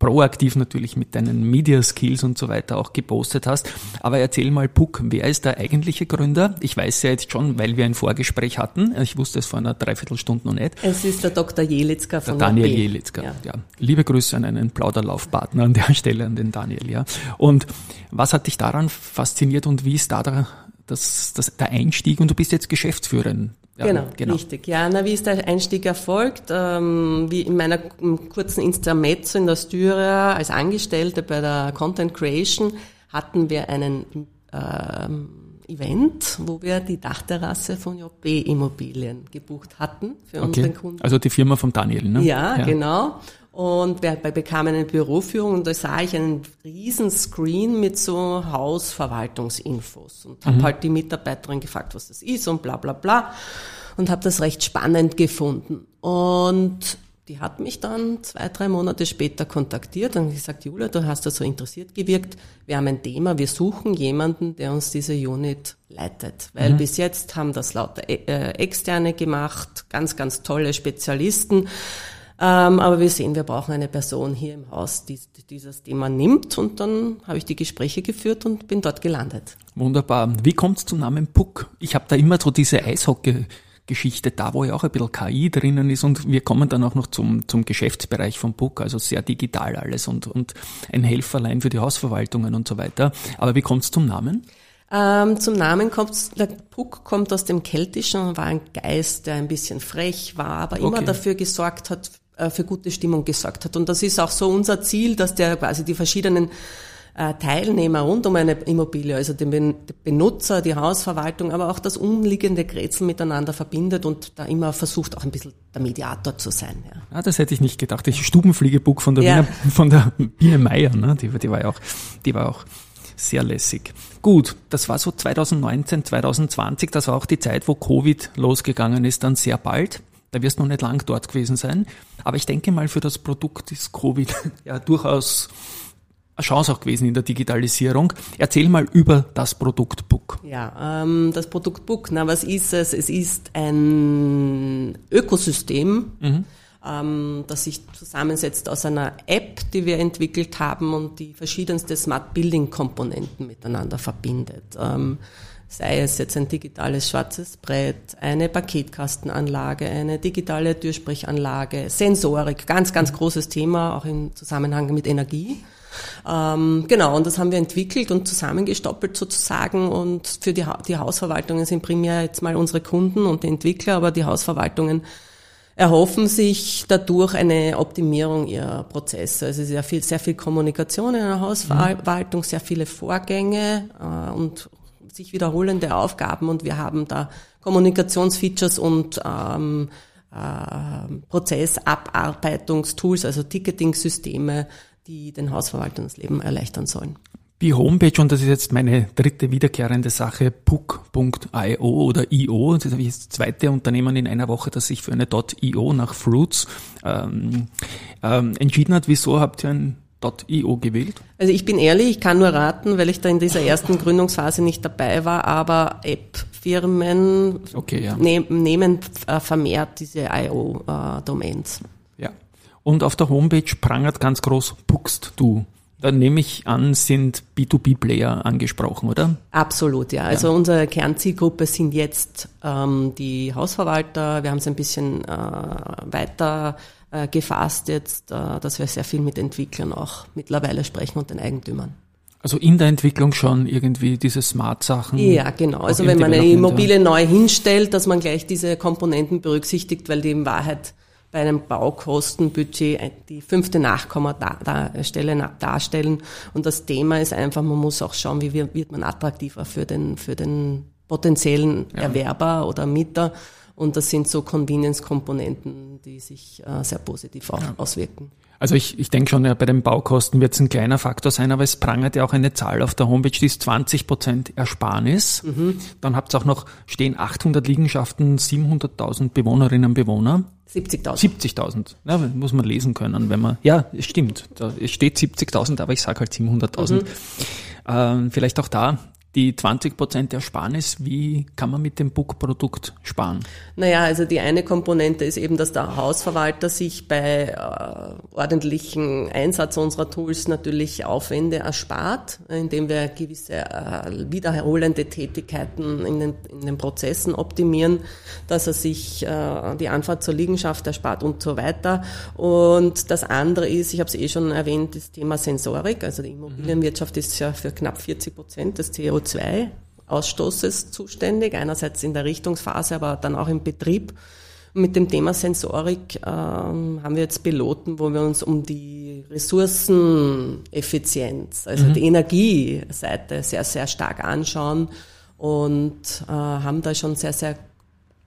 proaktiv 0.00 0.56
natürlich 0.56 0.96
mit 0.96 1.14
deinen 1.14 1.44
Media 1.44 1.80
Skills 1.82 2.24
und 2.24 2.36
so 2.36 2.48
weiter 2.48 2.78
auch 2.78 2.92
gepostet 2.92 3.46
hast. 3.46 3.70
Aber 4.00 4.18
erzähl 4.18 4.50
mal, 4.50 4.66
Puck, 4.66 5.02
wer 5.04 5.28
ist 5.28 5.44
der 5.44 5.58
eigentliche 5.58 6.06
Gründer? 6.06 6.56
Ich 6.60 6.76
weiß 6.76 7.02
ja 7.02 7.10
jetzt 7.10 7.30
schon, 7.30 7.58
weil 7.58 7.76
wir 7.76 7.84
ein 7.84 7.94
Vorgespräch 7.94 8.58
hatten. 8.58 8.96
Ich 9.00 9.18
wusste 9.18 9.38
es 9.38 9.46
vor 9.46 9.58
einer 9.58 9.74
Dreiviertelstunde 9.74 10.48
noch 10.48 10.54
nicht. 10.54 10.74
Es 10.82 11.04
ist 11.04 11.22
der 11.22 11.30
Dr. 11.30 11.64
Jelitzka 11.64 12.20
von 12.20 12.38
der 12.38 12.48
Daniel. 12.48 12.66
Jelitzka, 12.66 13.22
ja. 13.22 13.34
ja. 13.44 13.52
Liebe 13.78 14.02
Grüße 14.02 14.36
an 14.36 14.46
einen 14.46 14.70
Plauderlaufpartner 14.70 15.64
an 15.64 15.74
der 15.74 15.94
Stelle, 15.94 16.24
an 16.24 16.34
den 16.34 16.50
Daniel, 16.50 16.90
ja. 16.90 17.04
Und 17.36 17.66
was 18.10 18.32
hat 18.32 18.46
dich 18.46 18.56
daran 18.56 18.88
fasziniert 18.88 19.66
und 19.66 19.84
wie 19.84 19.94
ist 19.94 20.10
da 20.10 20.22
der, 20.22 20.48
das, 20.86 21.34
das, 21.34 21.54
der 21.58 21.70
Einstieg? 21.70 22.20
Und 22.20 22.30
du 22.30 22.34
bist 22.34 22.52
jetzt 22.52 22.70
Geschäftsführerin 22.70 23.50
ja, 23.80 23.86
genau, 23.86 24.06
genau, 24.16 24.34
richtig. 24.34 24.66
Ja, 24.66 24.88
na, 24.88 25.04
wie 25.04 25.12
ist 25.12 25.26
der 25.26 25.48
Einstieg 25.48 25.86
erfolgt? 25.86 26.44
Ähm, 26.50 27.26
wie 27.30 27.42
in 27.42 27.56
meiner 27.56 27.78
kurzen 27.78 28.62
Intermezzo 28.62 29.38
in 29.38 29.46
der 29.46 29.56
Styria 29.56 30.34
als 30.34 30.50
Angestellte 30.50 31.22
bei 31.22 31.40
der 31.40 31.72
Content 31.74 32.14
Creation 32.14 32.74
hatten 33.08 33.50
wir 33.50 33.68
einen 33.68 34.04
ähm, 34.52 35.28
Event, 35.66 36.38
wo 36.40 36.60
wir 36.60 36.80
die 36.80 37.00
Dachterrasse 37.00 37.76
von 37.76 37.98
JB 37.98 38.46
Immobilien 38.46 39.24
gebucht 39.30 39.78
hatten 39.78 40.16
für 40.24 40.38
okay. 40.38 40.46
unseren 40.46 40.74
Kunden. 40.74 41.02
Also 41.02 41.18
die 41.18 41.30
Firma 41.30 41.56
von 41.56 41.72
Daniel, 41.72 42.08
ne? 42.08 42.22
Ja, 42.22 42.58
ja. 42.58 42.64
genau. 42.64 43.20
Und 43.52 44.02
wir 44.02 44.14
bekamen 44.14 44.74
eine 44.74 44.84
Büroführung 44.84 45.54
und 45.54 45.66
da 45.66 45.74
sah 45.74 46.00
ich 46.00 46.14
einen 46.14 46.42
riesen 46.64 47.10
Screen 47.10 47.80
mit 47.80 47.98
so 47.98 48.44
Hausverwaltungsinfos 48.44 50.24
und 50.26 50.46
habe 50.46 50.58
mhm. 50.58 50.62
halt 50.62 50.82
die 50.84 50.88
Mitarbeiterin 50.88 51.58
gefragt, 51.58 51.94
was 51.94 52.08
das 52.08 52.22
ist 52.22 52.46
und 52.46 52.62
bla 52.62 52.76
bla 52.76 52.92
bla 52.92 53.32
und 53.96 54.08
habe 54.08 54.22
das 54.22 54.40
recht 54.40 54.62
spannend 54.62 55.16
gefunden. 55.16 55.86
Und 56.00 56.98
die 57.30 57.38
hat 57.38 57.60
mich 57.60 57.78
dann 57.78 58.22
zwei, 58.22 58.48
drei 58.48 58.68
Monate 58.68 59.06
später 59.06 59.44
kontaktiert 59.44 60.16
und 60.16 60.32
gesagt, 60.32 60.64
Julia, 60.64 60.88
du 60.88 61.04
hast 61.04 61.26
da 61.26 61.30
so 61.30 61.44
interessiert 61.44 61.94
gewirkt. 61.94 62.36
Wir 62.66 62.76
haben 62.76 62.88
ein 62.88 63.02
Thema, 63.02 63.38
wir 63.38 63.46
suchen 63.46 63.94
jemanden, 63.94 64.56
der 64.56 64.72
uns 64.72 64.90
diese 64.90 65.14
Unit 65.14 65.76
leitet. 65.88 66.50
Weil 66.54 66.72
mhm. 66.72 66.78
bis 66.78 66.96
jetzt 66.96 67.36
haben 67.36 67.52
das 67.52 67.74
lauter 67.74 68.08
äh, 68.08 68.50
Externe 68.52 69.12
gemacht, 69.12 69.86
ganz, 69.88 70.16
ganz 70.16 70.42
tolle 70.42 70.72
Spezialisten. 70.72 71.68
Ähm, 72.42 72.80
aber 72.80 72.98
wir 72.98 73.10
sehen, 73.10 73.34
wir 73.34 73.42
brauchen 73.42 73.72
eine 73.72 73.88
Person 73.88 74.34
hier 74.34 74.54
im 74.54 74.70
Haus, 74.70 75.04
die, 75.04 75.20
die 75.36 75.46
dieses 75.46 75.82
Thema 75.82 76.08
nimmt. 76.08 76.56
Und 76.56 76.80
dann 76.80 77.16
habe 77.26 77.36
ich 77.36 77.44
die 77.44 77.56
Gespräche 77.56 78.00
geführt 78.00 78.46
und 78.46 78.66
bin 78.66 78.80
dort 78.80 79.02
gelandet. 79.02 79.58
Wunderbar. 79.74 80.32
Wie 80.42 80.54
kommt 80.54 80.78
es 80.78 80.86
zum 80.86 81.00
Namen 81.00 81.26
Puck? 81.26 81.68
Ich 81.80 81.94
habe 81.94 82.06
da 82.08 82.16
immer 82.16 82.38
so 82.40 82.50
diese 82.50 82.82
Eishockey 82.82 83.46
Geschichte 83.90 84.30
da, 84.30 84.54
wo 84.54 84.62
ja 84.62 84.72
auch 84.72 84.84
ein 84.84 84.90
bisschen 84.90 85.10
KI 85.10 85.50
drinnen 85.50 85.90
ist 85.90 86.04
und 86.04 86.28
wir 86.28 86.42
kommen 86.42 86.68
dann 86.68 86.84
auch 86.84 86.94
noch 86.94 87.08
zum, 87.08 87.48
zum 87.48 87.64
Geschäftsbereich 87.64 88.38
von 88.38 88.52
Book, 88.52 88.80
also 88.80 88.98
sehr 88.98 89.20
digital 89.20 89.74
alles 89.74 90.06
und, 90.06 90.28
und 90.28 90.54
ein 90.92 91.02
Helferlein 91.02 91.60
für 91.60 91.70
die 91.70 91.80
Hausverwaltungen 91.80 92.54
und 92.54 92.68
so 92.68 92.78
weiter. 92.78 93.10
Aber 93.36 93.56
wie 93.56 93.62
kommt 93.62 93.82
es 93.82 93.90
zum 93.90 94.06
Namen? 94.06 94.46
Ähm, 94.92 95.40
zum 95.40 95.54
Namen 95.54 95.90
kommt, 95.90 96.38
der 96.38 96.46
Puck 96.46 97.02
kommt 97.02 97.32
aus 97.32 97.44
dem 97.44 97.64
Keltischen 97.64 98.20
und 98.20 98.36
war 98.36 98.46
ein 98.46 98.60
Geist, 98.72 99.26
der 99.26 99.34
ein 99.34 99.48
bisschen 99.48 99.80
frech 99.80 100.36
war, 100.36 100.58
aber 100.58 100.76
okay. 100.76 100.86
immer 100.86 101.02
dafür 101.02 101.34
gesorgt 101.34 101.90
hat, 101.90 102.12
für 102.48 102.64
gute 102.64 102.90
Stimmung 102.90 103.24
gesorgt 103.24 103.66
hat. 103.66 103.76
Und 103.76 103.88
das 103.88 104.02
ist 104.02 104.18
auch 104.18 104.30
so 104.30 104.48
unser 104.48 104.80
Ziel, 104.80 105.16
dass 105.16 105.34
der 105.34 105.56
quasi 105.56 105.84
die 105.84 105.94
verschiedenen 105.94 106.48
äh, 107.14 107.34
Teilnehmer 107.34 108.00
rund 108.00 108.26
um 108.26 108.36
eine 108.36 108.52
Immobilie, 108.52 109.14
also 109.14 109.32
den 109.32 109.74
Benutzer, 110.04 110.62
die 110.62 110.74
Hausverwaltung, 110.74 111.52
aber 111.52 111.68
auch 111.68 111.78
das 111.78 111.96
umliegende 111.96 112.64
Grätsel 112.64 113.06
miteinander 113.06 113.52
verbindet 113.52 114.06
und 114.06 114.38
da 114.38 114.44
immer 114.44 114.72
versucht, 114.72 115.16
auch 115.16 115.24
ein 115.24 115.30
bisschen 115.30 115.52
der 115.74 115.82
Mediator 115.82 116.38
zu 116.38 116.50
sein. 116.50 116.82
Ja. 116.86 117.02
Ah, 117.10 117.22
das 117.22 117.38
hätte 117.38 117.52
ich 117.52 117.60
nicht 117.60 117.78
gedacht. 117.78 118.06
Die 118.06 118.12
Stubenfliegebuch 118.12 119.00
von 119.00 119.16
der, 119.16 119.24
ja. 119.24 119.36
Wiener, 119.36 119.48
von 119.70 119.90
der 119.90 120.12
Biene 120.16 120.58
Meier, 120.58 120.94
ne? 120.94 121.16
die, 121.20 121.28
die 121.28 121.50
war 121.50 121.60
ja 121.60 121.68
auch, 121.68 121.80
die 122.24 122.34
war 122.34 122.48
auch 122.48 122.64
sehr 123.16 123.42
lässig. 123.42 123.92
Gut, 124.22 124.56
das 124.70 124.88
war 124.88 124.98
so 124.98 125.10
2019, 125.10 126.04
2020, 126.04 126.90
das 126.90 127.08
war 127.08 127.16
auch 127.16 127.26
die 127.26 127.38
Zeit, 127.38 127.68
wo 127.68 127.74
Covid 127.74 128.30
losgegangen 128.36 129.04
ist, 129.04 129.24
dann 129.24 129.36
sehr 129.36 129.58
bald. 129.58 130.02
Da 130.30 130.42
wirst 130.42 130.58
du 130.58 130.62
noch 130.62 130.68
nicht 130.68 130.82
lang 130.82 131.04
dort 131.06 131.28
gewesen 131.28 131.56
sein. 131.56 131.86
Aber 132.24 132.36
ich 132.36 132.46
denke 132.46 132.70
mal, 132.72 132.88
für 132.88 133.00
das 133.00 133.18
Produkt 133.18 133.72
ist 133.72 133.92
Covid 133.92 134.34
ja 134.64 134.78
durchaus 134.78 135.48
eine 136.40 136.46
Chance 136.46 136.72
auch 136.72 136.80
gewesen 136.80 137.06
in 137.06 137.14
der 137.14 137.22
Digitalisierung. 137.22 138.12
Erzähl 138.38 138.68
mal 138.68 138.86
über 138.92 139.26
das 139.34 139.54
Produkt 139.54 140.08
Book. 140.08 140.38
Ja, 140.42 141.02
ähm, 141.02 141.32
das 141.34 141.48
Produkt 141.48 141.84
Book, 141.86 142.10
na 142.10 142.26
was 142.26 142.44
ist 142.44 142.72
es? 142.72 142.94
Es 142.94 143.10
ist 143.10 143.50
ein 143.52 144.96
Ökosystem, 145.10 146.12
mhm. 146.20 146.44
ähm, 146.86 147.44
das 147.46 147.64
sich 147.64 147.82
zusammensetzt 147.92 148.68
aus 148.70 148.86
einer 148.86 149.12
App, 149.26 149.70
die 149.72 149.84
wir 149.84 149.98
entwickelt 149.98 150.58
haben 150.58 150.94
und 150.94 151.18
die 151.18 151.34
verschiedenste 151.34 151.94
Smart 151.96 152.32
Building 152.32 152.70
Komponenten 152.70 153.46
miteinander 153.46 153.98
verbindet. 153.98 154.76
Ähm, 154.78 155.18
sei 155.70 156.00
es 156.00 156.18
jetzt 156.18 156.36
ein 156.36 156.48
digitales 156.48 157.08
schwarzes 157.08 157.56
Brett, 157.56 158.16
eine 158.20 158.48
Paketkastenanlage, 158.48 159.86
eine 159.86 160.18
digitale 160.18 160.78
Türsprechanlage, 160.78 161.88
Sensorik, 161.88 162.66
ganz, 162.66 162.92
ganz 162.92 163.12
großes 163.12 163.48
Thema, 163.48 163.96
auch 163.96 164.04
im 164.04 164.34
Zusammenhang 164.34 164.92
mit 164.92 165.06
Energie. 165.06 165.62
Ähm, 166.28 166.86
genau, 166.88 167.16
und 167.16 167.24
das 167.24 167.38
haben 167.38 167.52
wir 167.52 167.58
entwickelt 167.58 168.10
und 168.10 168.26
zusammengestoppelt 168.26 169.16
sozusagen. 169.16 169.88
Und 169.88 170.40
für 170.40 170.52
die, 170.52 170.66
ha 170.66 170.82
die 170.86 170.96
Hausverwaltungen 170.96 171.64
sind 171.64 171.82
primär 171.82 172.22
jetzt 172.22 172.42
mal 172.42 172.56
unsere 172.56 172.80
Kunden 172.80 173.24
und 173.24 173.44
die 173.44 173.48
Entwickler, 173.48 173.94
aber 173.94 174.10
die 174.10 174.24
Hausverwaltungen 174.24 175.02
erhoffen 175.76 176.26
sich 176.26 176.84
dadurch 176.88 177.34
eine 177.34 177.78
Optimierung 177.78 178.48
ihrer 178.48 178.82
Prozesse. 178.82 179.46
Also 179.46 179.62
sehr 179.62 179.84
viel, 179.84 180.02
sehr 180.02 180.18
viel 180.18 180.34
Kommunikation 180.34 181.14
in 181.14 181.22
der 181.22 181.40
Hausverwaltung, 181.40 182.42
sehr 182.42 182.60
viele 182.60 182.86
Vorgänge 182.86 183.88
äh, 184.00 184.32
und 184.32 184.68
sich 185.12 185.32
wiederholende 185.32 185.94
Aufgaben 185.94 186.48
und 186.48 186.64
wir 186.64 186.76
haben 186.76 187.06
da 187.08 187.30
Kommunikationsfeatures 187.60 188.78
und 188.78 189.20
ähm, 189.24 189.88
äh, 190.32 191.14
Prozessabarbeitungstools, 191.28 193.24
also 193.24 193.42
Ticketing-Systeme 193.42 194.66
die 195.10 195.32
den 195.32 195.50
Hausverwaltern 195.50 196.04
das 196.04 196.16
Leben 196.16 196.40
erleichtern 196.40 196.86
sollen. 196.86 197.16
Die 197.60 197.74
Homepage, 197.74 198.22
und 198.22 198.32
das 198.32 198.40
ist 198.40 198.48
jetzt 198.48 198.72
meine 198.72 199.08
dritte 199.14 199.50
wiederkehrende 199.50 200.08
Sache, 200.08 200.50
puck.io 200.50 201.78
oder 201.78 202.32
io, 202.32 202.78
das 202.78 202.92
ist 202.92 202.96
das 202.96 203.28
zweite 203.28 203.70
Unternehmen 203.70 204.16
in 204.16 204.26
einer 204.26 204.48
Woche, 204.48 204.70
das 204.70 204.86
sich 204.86 205.02
für 205.02 205.12
eine 205.12 205.26
.io 205.60 205.92
nach 205.92 206.14
Fruits 206.14 206.66
ähm, 207.04 207.66
ähm, 208.22 208.54
entschieden 208.58 208.94
hat. 208.94 209.08
Wieso 209.08 209.40
habt 209.40 209.64
ihr 209.64 209.70
ein 209.70 209.96
.io 210.20 210.76
gewählt? 210.76 211.20
Also 211.38 211.52
ich 211.52 211.64
bin 211.64 211.78
ehrlich, 211.78 212.08
ich 212.10 212.20
kann 212.20 212.38
nur 212.38 212.48
raten, 212.48 212.98
weil 212.98 213.08
ich 213.08 213.20
da 213.20 213.28
in 213.28 213.38
dieser 213.38 213.60
ersten 213.60 213.98
Gründungsphase 214.02 214.62
nicht 214.62 214.84
dabei 214.84 215.24
war, 215.24 215.44
aber 215.44 216.00
App-Firmen 216.02 217.60
okay, 217.74 218.04
ja. 218.04 218.16
ne 218.16 218.44
nehmen 218.48 219.00
äh, 219.26 219.40
vermehrt 219.40 220.00
diese 220.00 220.28
IO-Domains. 220.32 221.80
ja. 222.18 222.30
Und 222.82 223.02
auf 223.02 223.14
der 223.16 223.28
Homepage 223.28 223.76
prangert 223.80 224.20
ganz 224.20 224.40
groß 224.40 224.76
Puckst 224.86 225.32
du. 225.36 225.64
Da 226.00 226.10
nehme 226.10 226.40
ich 226.40 226.66
an, 226.66 226.94
sind 226.94 227.42
B2B-Player 227.58 228.46
angesprochen, 228.46 229.10
oder? 229.10 229.36
Absolut, 229.50 230.12
ja. 230.12 230.22
Also 230.22 230.48
ja. 230.48 230.54
unsere 230.54 230.86
Kernzielgruppe 230.86 231.66
sind 231.66 231.92
jetzt 231.92 232.48
ähm, 232.64 233.12
die 233.18 233.54
Hausverwalter. 233.54 234.42
Wir 234.42 234.50
haben 234.50 234.58
es 234.58 234.66
ein 234.66 234.74
bisschen 234.74 235.24
äh, 235.26 235.28
weiter 236.06 236.76
äh, 237.10 237.28
gefasst 237.28 237.88
jetzt, 237.88 238.30
äh, 238.30 238.60
dass 238.60 238.78
wir 238.78 238.86
sehr 238.86 239.04
viel 239.04 239.20
mit 239.20 239.38
Entwicklern 239.38 239.92
auch 239.92 240.26
mittlerweile 240.34 240.84
sprechen 240.84 241.18
und 241.18 241.30
den 241.30 241.38
Eigentümern. 241.38 241.94
Also 242.42 242.56
in 242.56 242.78
der 242.78 242.88
Entwicklung 242.88 243.32
schon 243.32 243.66
irgendwie 243.66 244.16
diese 244.16 244.40
Smart-Sachen. 244.40 245.18
Ja, 245.18 245.50
genau. 245.50 245.80
Also 245.80 246.06
wenn 246.06 246.18
man 246.18 246.32
eine 246.32 246.46
Immobilie 246.46 246.98
neu 246.98 247.26
hinstellt, 247.26 247.92
dass 247.92 248.06
man 248.06 248.20
gleich 248.20 248.46
diese 248.46 248.76
Komponenten 248.76 249.42
berücksichtigt, 249.42 250.08
weil 250.08 250.22
die 250.22 250.30
in 250.30 250.46
Wahrheit 250.46 250.94
bei 251.30 251.40
einem 251.40 251.66
Baukostenbudget 251.68 253.28
die 253.28 253.40
fünfte 253.40 253.78
Nachkommastelle 253.78 255.50
darstellen. 255.58 256.22
Und 256.54 256.66
das 256.66 256.86
Thema 256.86 257.20
ist 257.20 257.32
einfach, 257.32 257.62
man 257.62 257.78
muss 257.78 258.02
auch 258.02 258.14
schauen, 258.14 258.40
wie 258.40 258.52
wird 258.54 258.90
man 258.90 259.04
attraktiver 259.04 259.64
für 259.64 259.84
den, 259.84 260.16
für 260.16 260.34
den 260.34 260.86
potenziellen 261.08 261.86
ja. 261.94 262.02
Erwerber 262.02 262.66
oder 262.66 262.86
Mieter. 262.86 263.32
Und 263.80 263.96
das 263.96 264.10
sind 264.10 264.28
so 264.28 264.42
Convenience-Komponenten, 264.42 266.02
die 266.04 266.20
sich 266.20 266.62
äh, 266.66 266.84
sehr 266.84 266.98
positiv 266.98 267.48
auch 267.48 267.62
ja. 267.62 267.72
auswirken. 267.78 268.30
Also 268.58 268.74
ich, 268.74 268.98
ich 268.98 269.08
denke 269.08 269.30
schon, 269.30 269.46
ja, 269.46 269.54
bei 269.54 269.64
den 269.64 269.80
Baukosten 269.80 270.38
wird 270.42 270.52
es 270.52 270.60
ein 270.60 270.68
kleiner 270.68 270.98
Faktor 270.98 271.32
sein, 271.32 271.50
aber 271.50 271.62
es 271.62 271.76
prangert 271.76 272.14
ja 272.14 272.22
auch 272.22 272.34
eine 272.34 272.52
Zahl 272.52 272.82
auf 272.82 272.94
der 272.94 273.08
Homepage, 273.08 273.30
die 273.30 273.46
ist 273.46 273.62
20 273.62 274.06
Prozent 274.06 274.52
Ersparnis. 274.54 275.44
Mhm. 275.44 275.78
Dann 276.02 276.14
habt 276.14 276.34
ihr 276.34 276.38
auch 276.38 276.44
noch, 276.44 276.66
stehen 276.84 277.18
800 277.18 277.66
Liegenschaften, 277.66 278.36
700.000 278.36 279.30
Bewohnerinnen 279.30 279.86
und 279.86 279.94
Bewohner. 279.94 280.44
70.000. 280.70 281.56
70.000. 281.56 281.94
Ja, 282.04 282.18
muss 282.18 282.52
man 282.52 282.66
lesen 282.66 282.92
können, 282.92 283.30
wenn 283.30 283.40
man, 283.40 283.56
ja, 283.62 283.86
es 283.94 284.04
stimmt. 284.04 284.50
Da, 284.56 284.74
es 284.78 284.90
steht 284.90 285.16
70.000, 285.16 285.80
aber 285.80 285.94
ich 285.94 286.02
sage 286.02 286.20
halt 286.20 286.32
700.000. 286.34 286.96
Mhm. 286.96 287.00
Ähm, 287.88 288.30
vielleicht 288.30 288.60
auch 288.60 288.68
da 288.68 288.98
die 289.36 289.54
20 289.54 289.96
Prozent 289.96 290.32
Ersparnis, 290.32 290.96
wie 291.04 291.46
kann 291.54 291.70
man 291.70 291.80
mit 291.80 292.00
dem 292.00 292.10
Book-Produkt 292.10 292.94
sparen? 293.02 293.40
Naja, 293.76 294.02
also 294.02 294.24
die 294.24 294.40
eine 294.40 294.64
Komponente 294.64 295.24
ist 295.24 295.36
eben, 295.36 295.56
dass 295.56 295.70
der 295.70 295.96
Hausverwalter 295.96 296.68
sich 296.68 297.06
bei 297.06 297.44
äh, 297.44 298.36
ordentlichen 298.36 299.30
Einsatz 299.30 299.76
unserer 299.76 300.10
Tools 300.10 300.48
natürlich 300.48 301.04
Aufwände 301.04 301.58
erspart, 301.58 302.40
indem 302.48 302.88
wir 302.88 303.06
gewisse 303.06 303.54
äh, 303.54 304.32
wiederholende 304.32 305.04
Tätigkeiten 305.04 306.04
in 306.04 306.18
den, 306.18 306.34
in 306.48 306.60
den 306.62 306.78
Prozessen 306.78 307.32
optimieren, 307.34 308.00
dass 308.48 308.66
er 308.66 308.72
sich 308.72 309.24
äh, 309.24 309.76
die 309.76 309.88
Anfahrt 309.88 310.24
zur 310.24 310.34
Liegenschaft 310.34 310.88
erspart 310.88 311.22
und 311.22 311.40
so 311.40 311.56
weiter. 311.56 312.02
Und 312.34 313.12
das 313.12 313.22
andere 313.22 313.68
ist, 313.68 313.94
ich 313.94 314.00
habe 314.00 314.08
es 314.08 314.16
eh 314.16 314.28
schon 314.28 314.50
erwähnt, 314.50 314.96
das 314.96 315.12
Thema 315.12 315.38
Sensorik. 315.38 316.02
Also 316.02 316.22
die 316.24 316.30
Immobilienwirtschaft 316.30 317.16
ist 317.16 317.38
ja 317.38 317.52
für 317.52 317.70
knapp 317.70 318.02
40 318.02 318.34
Prozent 318.34 318.78
des 318.78 318.90
CO 318.90 319.19
CO2-Ausstoßes 319.20 320.90
zuständig, 320.90 321.54
einerseits 321.54 322.02
in 322.02 322.14
der 322.14 322.24
Richtungsphase, 322.24 322.96
aber 322.96 323.16
dann 323.16 323.34
auch 323.34 323.48
im 323.48 323.62
Betrieb. 323.62 324.14
Mit 324.72 324.94
dem 324.94 325.08
Thema 325.08 325.34
Sensorik 325.34 326.20
ähm, 326.24 327.00
haben 327.02 327.16
wir 327.16 327.22
jetzt 327.22 327.42
Piloten, 327.42 327.98
wo 327.98 328.08
wir 328.10 328.20
uns 328.20 328.44
um 328.44 328.62
die 328.62 329.24
Ressourceneffizienz, 329.28 331.66
also 331.66 331.86
mhm. 331.86 331.94
die 331.94 332.04
Energieseite 332.04 333.42
sehr, 333.42 333.64
sehr 333.64 333.88
stark 333.88 334.22
anschauen 334.22 334.88
und 335.38 336.22
äh, 336.28 336.32
haben 336.32 336.82
da 336.82 336.94
schon 336.94 337.16
sehr, 337.16 337.32
sehr 337.32 337.58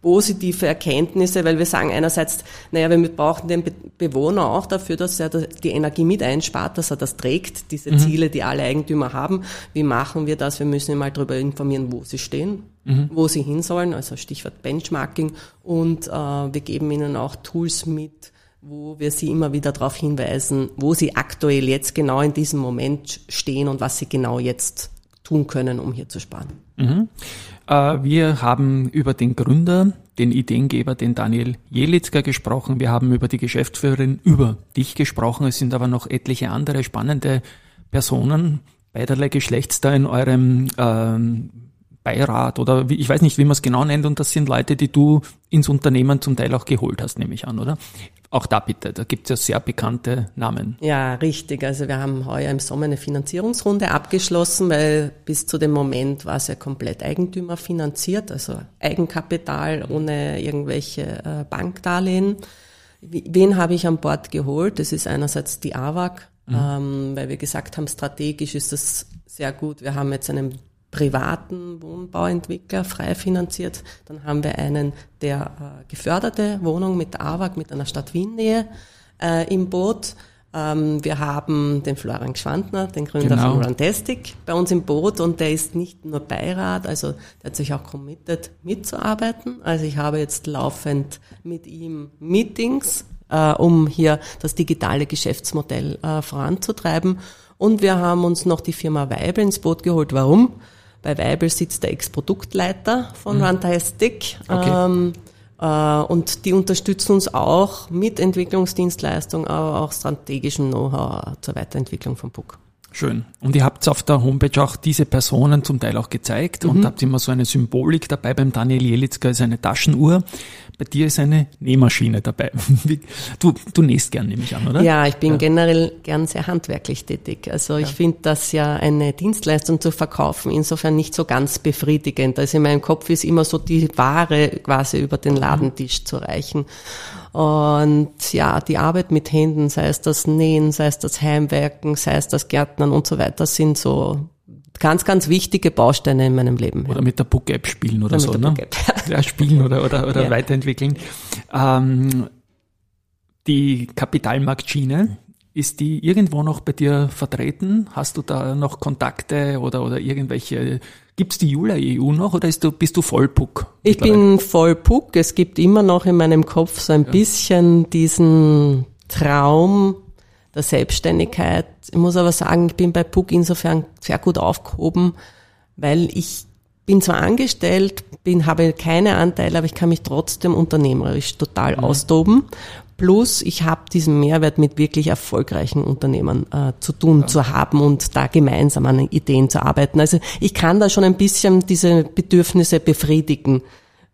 positive 0.03 0.67
Erkenntnisse, 0.67 1.43
weil 1.45 1.57
wir 1.57 1.65
sagen 1.65 1.89
einerseits, 1.89 2.43
naja, 2.71 2.89
wir 2.91 3.09
brauchen 3.09 3.47
den 3.47 3.63
Bewohner 3.97 4.45
auch 4.45 4.67
dafür, 4.67 4.97
dass 4.97 5.19
er 5.19 5.29
die 5.29 5.71
Energie 5.71 6.03
mit 6.03 6.21
einspart, 6.21 6.77
dass 6.77 6.91
er 6.91 6.97
das 6.97 7.17
trägt, 7.17 7.71
diese 7.71 7.91
mhm. 7.91 7.99
Ziele, 7.99 8.29
die 8.29 8.43
alle 8.43 8.63
Eigentümer 8.63 9.13
haben. 9.13 9.43
Wie 9.71 9.83
machen 9.83 10.27
wir 10.27 10.35
das? 10.35 10.59
Wir 10.59 10.67
müssen 10.67 10.91
ihn 10.91 10.97
mal 10.97 11.11
darüber 11.11 11.37
informieren, 11.37 11.91
wo 11.91 12.03
sie 12.03 12.19
stehen, 12.19 12.63
mhm. 12.83 13.09
wo 13.13 13.27
sie 13.27 13.41
hin 13.41 13.63
sollen, 13.63 13.93
also 13.93 14.17
Stichwort 14.17 14.61
Benchmarking. 14.61 15.31
Und 15.63 16.07
äh, 16.07 16.11
wir 16.11 16.61
geben 16.61 16.91
ihnen 16.91 17.15
auch 17.15 17.37
Tools 17.37 17.85
mit, 17.85 18.33
wo 18.61 18.99
wir 18.99 19.09
sie 19.09 19.29
immer 19.29 19.53
wieder 19.53 19.71
darauf 19.71 19.95
hinweisen, 19.95 20.69
wo 20.75 20.93
sie 20.93 21.15
aktuell 21.15 21.67
jetzt 21.69 21.95
genau 21.95 22.19
in 22.21 22.33
diesem 22.33 22.59
Moment 22.59 23.21
stehen 23.29 23.69
und 23.69 23.79
was 23.79 23.99
sie 23.99 24.07
genau 24.07 24.37
jetzt 24.39 24.91
tun 25.23 25.47
können, 25.47 25.79
um 25.79 25.93
hier 25.93 26.09
zu 26.09 26.19
sparen. 26.19 26.47
Mhm. 26.75 27.07
Äh, 27.67 28.03
wir 28.03 28.41
haben 28.41 28.89
über 28.89 29.13
den 29.13 29.35
Gründer, 29.35 29.93
den 30.17 30.31
Ideengeber, 30.31 30.95
den 30.95 31.15
Daniel 31.15 31.55
Jelitzker 31.69 32.21
gesprochen. 32.21 32.79
Wir 32.79 32.91
haben 32.91 33.13
über 33.13 33.27
die 33.27 33.37
Geschäftsführerin, 33.37 34.19
über 34.23 34.57
dich 34.77 34.95
gesprochen. 34.95 35.47
Es 35.47 35.57
sind 35.57 35.73
aber 35.73 35.87
noch 35.87 36.07
etliche 36.07 36.49
andere 36.49 36.83
spannende 36.83 37.41
Personen 37.91 38.59
beiderlei 38.93 39.27
Geschlechts 39.29 39.81
da 39.81 39.93
in 39.93 40.05
eurem 40.05 40.67
ähm, 40.77 41.49
Beirat 42.03 42.59
oder 42.59 42.89
wie, 42.89 42.95
ich 42.95 43.07
weiß 43.07 43.21
nicht, 43.21 43.37
wie 43.37 43.45
man 43.45 43.53
es 43.53 43.61
genau 43.61 43.85
nennt. 43.85 44.05
Und 44.05 44.19
das 44.19 44.31
sind 44.31 44.49
Leute, 44.49 44.75
die 44.75 44.91
du 44.91 45.21
ins 45.49 45.69
Unternehmen 45.69 46.21
zum 46.21 46.35
Teil 46.35 46.53
auch 46.53 46.65
geholt 46.65 47.01
hast, 47.01 47.17
nehme 47.17 47.33
ich 47.33 47.47
an, 47.47 47.59
oder? 47.59 47.77
Auch 48.29 48.47
da 48.47 48.59
bitte, 48.59 48.93
da 48.93 49.03
gibt 49.03 49.25
es 49.25 49.29
ja 49.29 49.35
sehr 49.35 49.59
bekannte 49.59 50.31
Namen. 50.35 50.77
Ja, 50.81 51.13
richtig. 51.15 51.63
Also 51.63 51.87
wir 51.87 51.99
haben 51.99 52.25
heuer 52.25 52.49
im 52.49 52.59
Sommer 52.59 52.85
eine 52.85 52.97
Finanzierungsrunde 52.97 53.91
abgeschlossen, 53.91 54.69
weil 54.69 55.11
bis 55.23 55.45
zu 55.45 55.59
dem 55.59 55.71
Moment 55.71 56.25
war 56.25 56.37
es 56.37 56.47
ja 56.47 56.55
komplett 56.55 57.03
Eigentümer 57.03 57.57
finanziert, 57.57 58.31
also 58.31 58.57
Eigenkapital 58.79 59.85
ohne 59.87 60.41
irgendwelche 60.41 61.03
äh, 61.23 61.45
Bankdarlehen. 61.47 62.37
Wen 63.01 63.55
habe 63.55 63.75
ich 63.75 63.85
an 63.85 63.97
Bord 63.97 64.31
geholt? 64.31 64.79
Das 64.79 64.93
ist 64.93 65.07
einerseits 65.07 65.59
die 65.59 65.75
AWAC, 65.75 66.27
mhm. 66.47 66.55
ähm, 66.55 67.11
weil 67.15 67.29
wir 67.29 67.37
gesagt 67.37 67.77
haben, 67.77 67.87
strategisch 67.87 68.55
ist 68.55 68.71
das 68.71 69.05
sehr 69.27 69.51
gut. 69.51 69.81
Wir 69.81 69.93
haben 69.93 70.11
jetzt 70.11 70.29
einen 70.29 70.57
privaten 70.93 71.81
Wohnbauentwickler 71.81 72.85
frei 72.85 73.15
finanziert. 73.15 73.83
Dann 74.05 74.23
haben 74.23 74.43
wir 74.43 74.57
einen, 74.59 74.93
der 75.21 75.81
äh, 75.81 75.91
geförderte 75.91 76.59
Wohnung 76.61 76.95
mit 76.95 77.19
AWAG, 77.19 77.57
mit 77.57 77.71
einer 77.71 77.87
Stadt 77.87 78.13
Wien-Nähe 78.13 78.67
äh, 79.21 79.51
im 79.53 79.69
Boot. 79.69 80.15
Ähm, 80.53 81.03
wir 81.03 81.17
haben 81.17 81.81
den 81.81 81.95
Florian 81.95 82.35
Schwandner, 82.35 82.85
den 82.85 83.05
Gründer 83.05 83.35
genau. 83.35 83.53
von 83.53 83.63
Runtastic, 83.63 84.35
bei 84.45 84.53
uns 84.53 84.69
im 84.69 84.83
Boot 84.83 85.19
und 85.19 85.39
der 85.39 85.51
ist 85.51 85.73
nicht 85.73 86.05
nur 86.05 86.19
Beirat, 86.19 86.85
also 86.85 87.13
der 87.41 87.49
hat 87.49 87.55
sich 87.55 87.73
auch 87.73 87.83
committed 87.83 88.51
mitzuarbeiten. 88.61 89.63
Also 89.63 89.85
ich 89.85 89.97
habe 89.97 90.19
jetzt 90.19 90.45
laufend 90.45 91.19
mit 91.41 91.65
ihm 91.65 92.11
Meetings, 92.19 93.05
äh, 93.29 93.53
um 93.53 93.87
hier 93.87 94.19
das 94.41 94.53
digitale 94.53 95.07
Geschäftsmodell 95.07 95.97
äh, 96.03 96.21
voranzutreiben. 96.21 97.17
Und 97.57 97.81
wir 97.81 97.97
haben 97.97 98.23
uns 98.23 98.45
noch 98.45 98.61
die 98.61 98.73
Firma 98.73 99.09
Weibel 99.09 99.43
ins 99.43 99.57
Boot 99.57 99.81
geholt. 99.81 100.13
Warum? 100.13 100.59
Bei 101.03 101.17
Weibel 101.17 101.49
sitzt 101.49 101.83
der 101.83 101.91
Ex-Produktleiter 101.91 103.09
von 103.21 103.37
mhm. 103.37 103.43
Runtastic. 103.43 104.39
Okay. 104.47 104.85
Ähm, 104.85 105.13
äh, 105.59 105.65
und 105.65 106.45
die 106.45 106.53
unterstützen 106.53 107.11
uns 107.11 107.31
auch 107.31 107.89
mit 107.89 108.19
Entwicklungsdienstleistung, 108.19 109.45
aber 109.45 109.81
auch 109.81 109.91
strategischem 109.91 110.71
Know-how 110.71 111.37
zur 111.41 111.55
Weiterentwicklung 111.55 112.15
von 112.15 112.31
PUC. 112.31 112.57
Schön. 112.93 113.25
Und 113.41 113.55
ihr 113.55 113.65
habt 113.65 113.87
auf 113.89 114.03
der 114.03 114.21
Homepage 114.23 114.63
auch 114.63 114.75
diese 114.75 115.05
Personen 115.05 115.63
zum 115.63 115.79
Teil 115.79 115.97
auch 115.97 116.11
gezeigt 116.11 116.63
mhm. 116.63 116.69
und 116.69 116.85
habt 116.85 117.01
immer 117.01 117.17
so 117.17 117.31
eine 117.31 117.43
Symbolik 117.43 118.07
dabei. 118.07 118.35
Beim 118.35 118.51
Daniel 118.51 118.83
Jelitzka 118.83 119.29
ist 119.29 119.41
eine 119.41 119.59
Taschenuhr. 119.59 120.23
Bei 120.77 120.85
dir 120.85 121.07
ist 121.07 121.17
eine 121.17 121.47
Nähmaschine 121.59 122.21
dabei. 122.21 122.51
Du, 123.39 123.53
du 123.73 123.81
nähst 123.81 124.11
gern, 124.11 124.27
nehme 124.27 124.43
ich 124.43 124.55
an, 124.55 124.67
oder? 124.67 124.81
Ja, 124.81 125.07
ich 125.07 125.15
bin 125.15 125.31
ja. 125.31 125.37
generell 125.37 125.91
gern 126.03 126.27
sehr 126.27 126.45
handwerklich 126.45 127.05
tätig. 127.05 127.49
Also 127.51 127.77
ich 127.77 127.87
ja. 127.87 127.93
finde 127.93 128.19
das 128.21 128.51
ja 128.51 128.75
eine 128.75 129.11
Dienstleistung 129.13 129.81
zu 129.81 129.91
verkaufen, 129.91 130.51
insofern 130.51 130.95
nicht 130.95 131.15
so 131.15 131.25
ganz 131.25 131.59
befriedigend. 131.59 132.37
Also 132.37 132.57
in 132.57 132.63
meinem 132.63 132.81
Kopf 132.81 133.09
ist 133.09 133.23
immer 133.23 133.43
so 133.43 133.57
die 133.57 133.89
Ware 133.97 134.49
quasi 134.61 134.99
über 134.99 135.17
den 135.17 135.35
Ladentisch 135.35 136.05
zu 136.05 136.17
reichen. 136.17 136.65
Und 137.33 138.31
ja, 138.31 138.59
die 138.59 138.77
Arbeit 138.77 139.11
mit 139.11 139.31
Händen, 139.31 139.67
sei 139.69 139.87
es 139.87 140.01
das 140.01 140.27
Nähen, 140.27 140.71
sei 140.71 140.85
es 140.85 140.99
das 140.99 141.19
Heimwerken, 141.21 141.95
sei 141.95 142.15
es 142.15 142.27
das 142.27 142.47
Gärtnern 142.47 142.91
und 142.91 143.07
so 143.07 143.17
weiter, 143.17 143.47
sind 143.47 143.75
so 143.75 144.29
ganz, 144.79 145.03
ganz 145.03 145.29
wichtige 145.29 145.71
Bausteine 145.71 146.27
in 146.27 146.35
meinem 146.35 146.57
Leben. 146.57 146.85
Oder 146.85 147.01
mit 147.01 147.17
der 147.17 147.23
Book-App 147.23 147.65
spielen 147.65 148.03
oder, 148.03 148.17
oder 148.17 148.19
so, 148.19 148.33
ne? 148.33 148.53
ja, 149.09 149.23
spielen 149.23 149.63
oder, 149.63 149.83
oder, 149.83 150.07
oder 150.07 150.25
ja. 150.25 150.29
weiterentwickeln. 150.29 150.95
Ähm, 151.51 152.29
die 153.47 153.87
Kapitalmarktschiene, 153.87 155.17
ist 155.53 155.79
die 155.79 156.05
irgendwo 156.05 156.43
noch 156.43 156.59
bei 156.59 156.71
dir 156.71 157.09
vertreten? 157.09 157.87
Hast 157.91 158.17
du 158.17 158.21
da 158.21 158.55
noch 158.55 158.79
Kontakte 158.79 159.59
oder, 159.59 159.83
oder 159.83 159.99
irgendwelche 159.99 160.79
Gibt's 161.15 161.37
die 161.37 161.49
Jula 161.49 161.75
EU 161.77 162.11
noch 162.11 162.33
oder 162.33 162.49
du, 162.49 162.71
bist 162.71 162.97
du 162.97 163.03
voll 163.03 163.27
Puck? 163.27 163.67
Ich 163.83 163.99
bin 163.99 164.39
voll 164.39 164.73
Puck. 164.73 165.15
Es 165.15 165.35
gibt 165.35 165.59
immer 165.59 165.83
noch 165.83 166.07
in 166.07 166.15
meinem 166.15 166.43
Kopf 166.43 166.79
so 166.79 166.91
ein 166.93 167.05
ja. 167.05 167.11
bisschen 167.11 167.87
diesen 167.91 168.87
Traum 169.09 169.95
der 170.55 170.63
Selbstständigkeit. 170.63 171.67
Ich 171.91 171.97
muss 171.97 172.17
aber 172.17 172.31
sagen, 172.31 172.67
ich 172.67 172.75
bin 172.75 172.93
bei 172.93 173.03
Puck 173.03 173.31
insofern 173.31 173.85
sehr 173.99 174.17
gut 174.17 174.39
aufgehoben, 174.39 175.13
weil 175.75 176.09
ich 176.17 176.45
bin 176.87 176.99
zwar 177.01 177.17
angestellt, 177.17 178.03
bin, 178.23 178.47
habe 178.47 178.73
keine 178.73 179.15
Anteile, 179.15 179.59
aber 179.59 179.65
ich 179.65 179.75
kann 179.75 179.89
mich 179.89 180.01
trotzdem 180.01 180.55
unternehmerisch 180.55 181.37
total 181.37 181.77
mhm. 181.77 181.83
austoben. 181.83 182.43
Plus, 182.97 183.41
ich 183.41 183.63
habe 183.63 183.81
diesen 183.91 184.19
Mehrwert 184.19 184.57
mit 184.57 184.77
wirklich 184.77 185.07
erfolgreichen 185.07 185.83
Unternehmen 185.83 186.45
äh, 186.51 186.73
zu 186.79 186.93
tun, 186.93 187.21
ja. 187.21 187.27
zu 187.27 187.49
haben 187.49 187.81
und 187.81 188.15
da 188.15 188.27
gemeinsam 188.27 188.85
an 188.85 188.99
Ideen 188.99 189.49
zu 189.49 189.63
arbeiten. 189.63 189.99
Also 189.99 190.19
ich 190.39 190.53
kann 190.53 190.79
da 190.79 190.89
schon 190.89 191.03
ein 191.03 191.17
bisschen 191.17 191.65
diese 191.65 192.03
Bedürfnisse 192.03 192.79
befriedigen. 192.79 193.61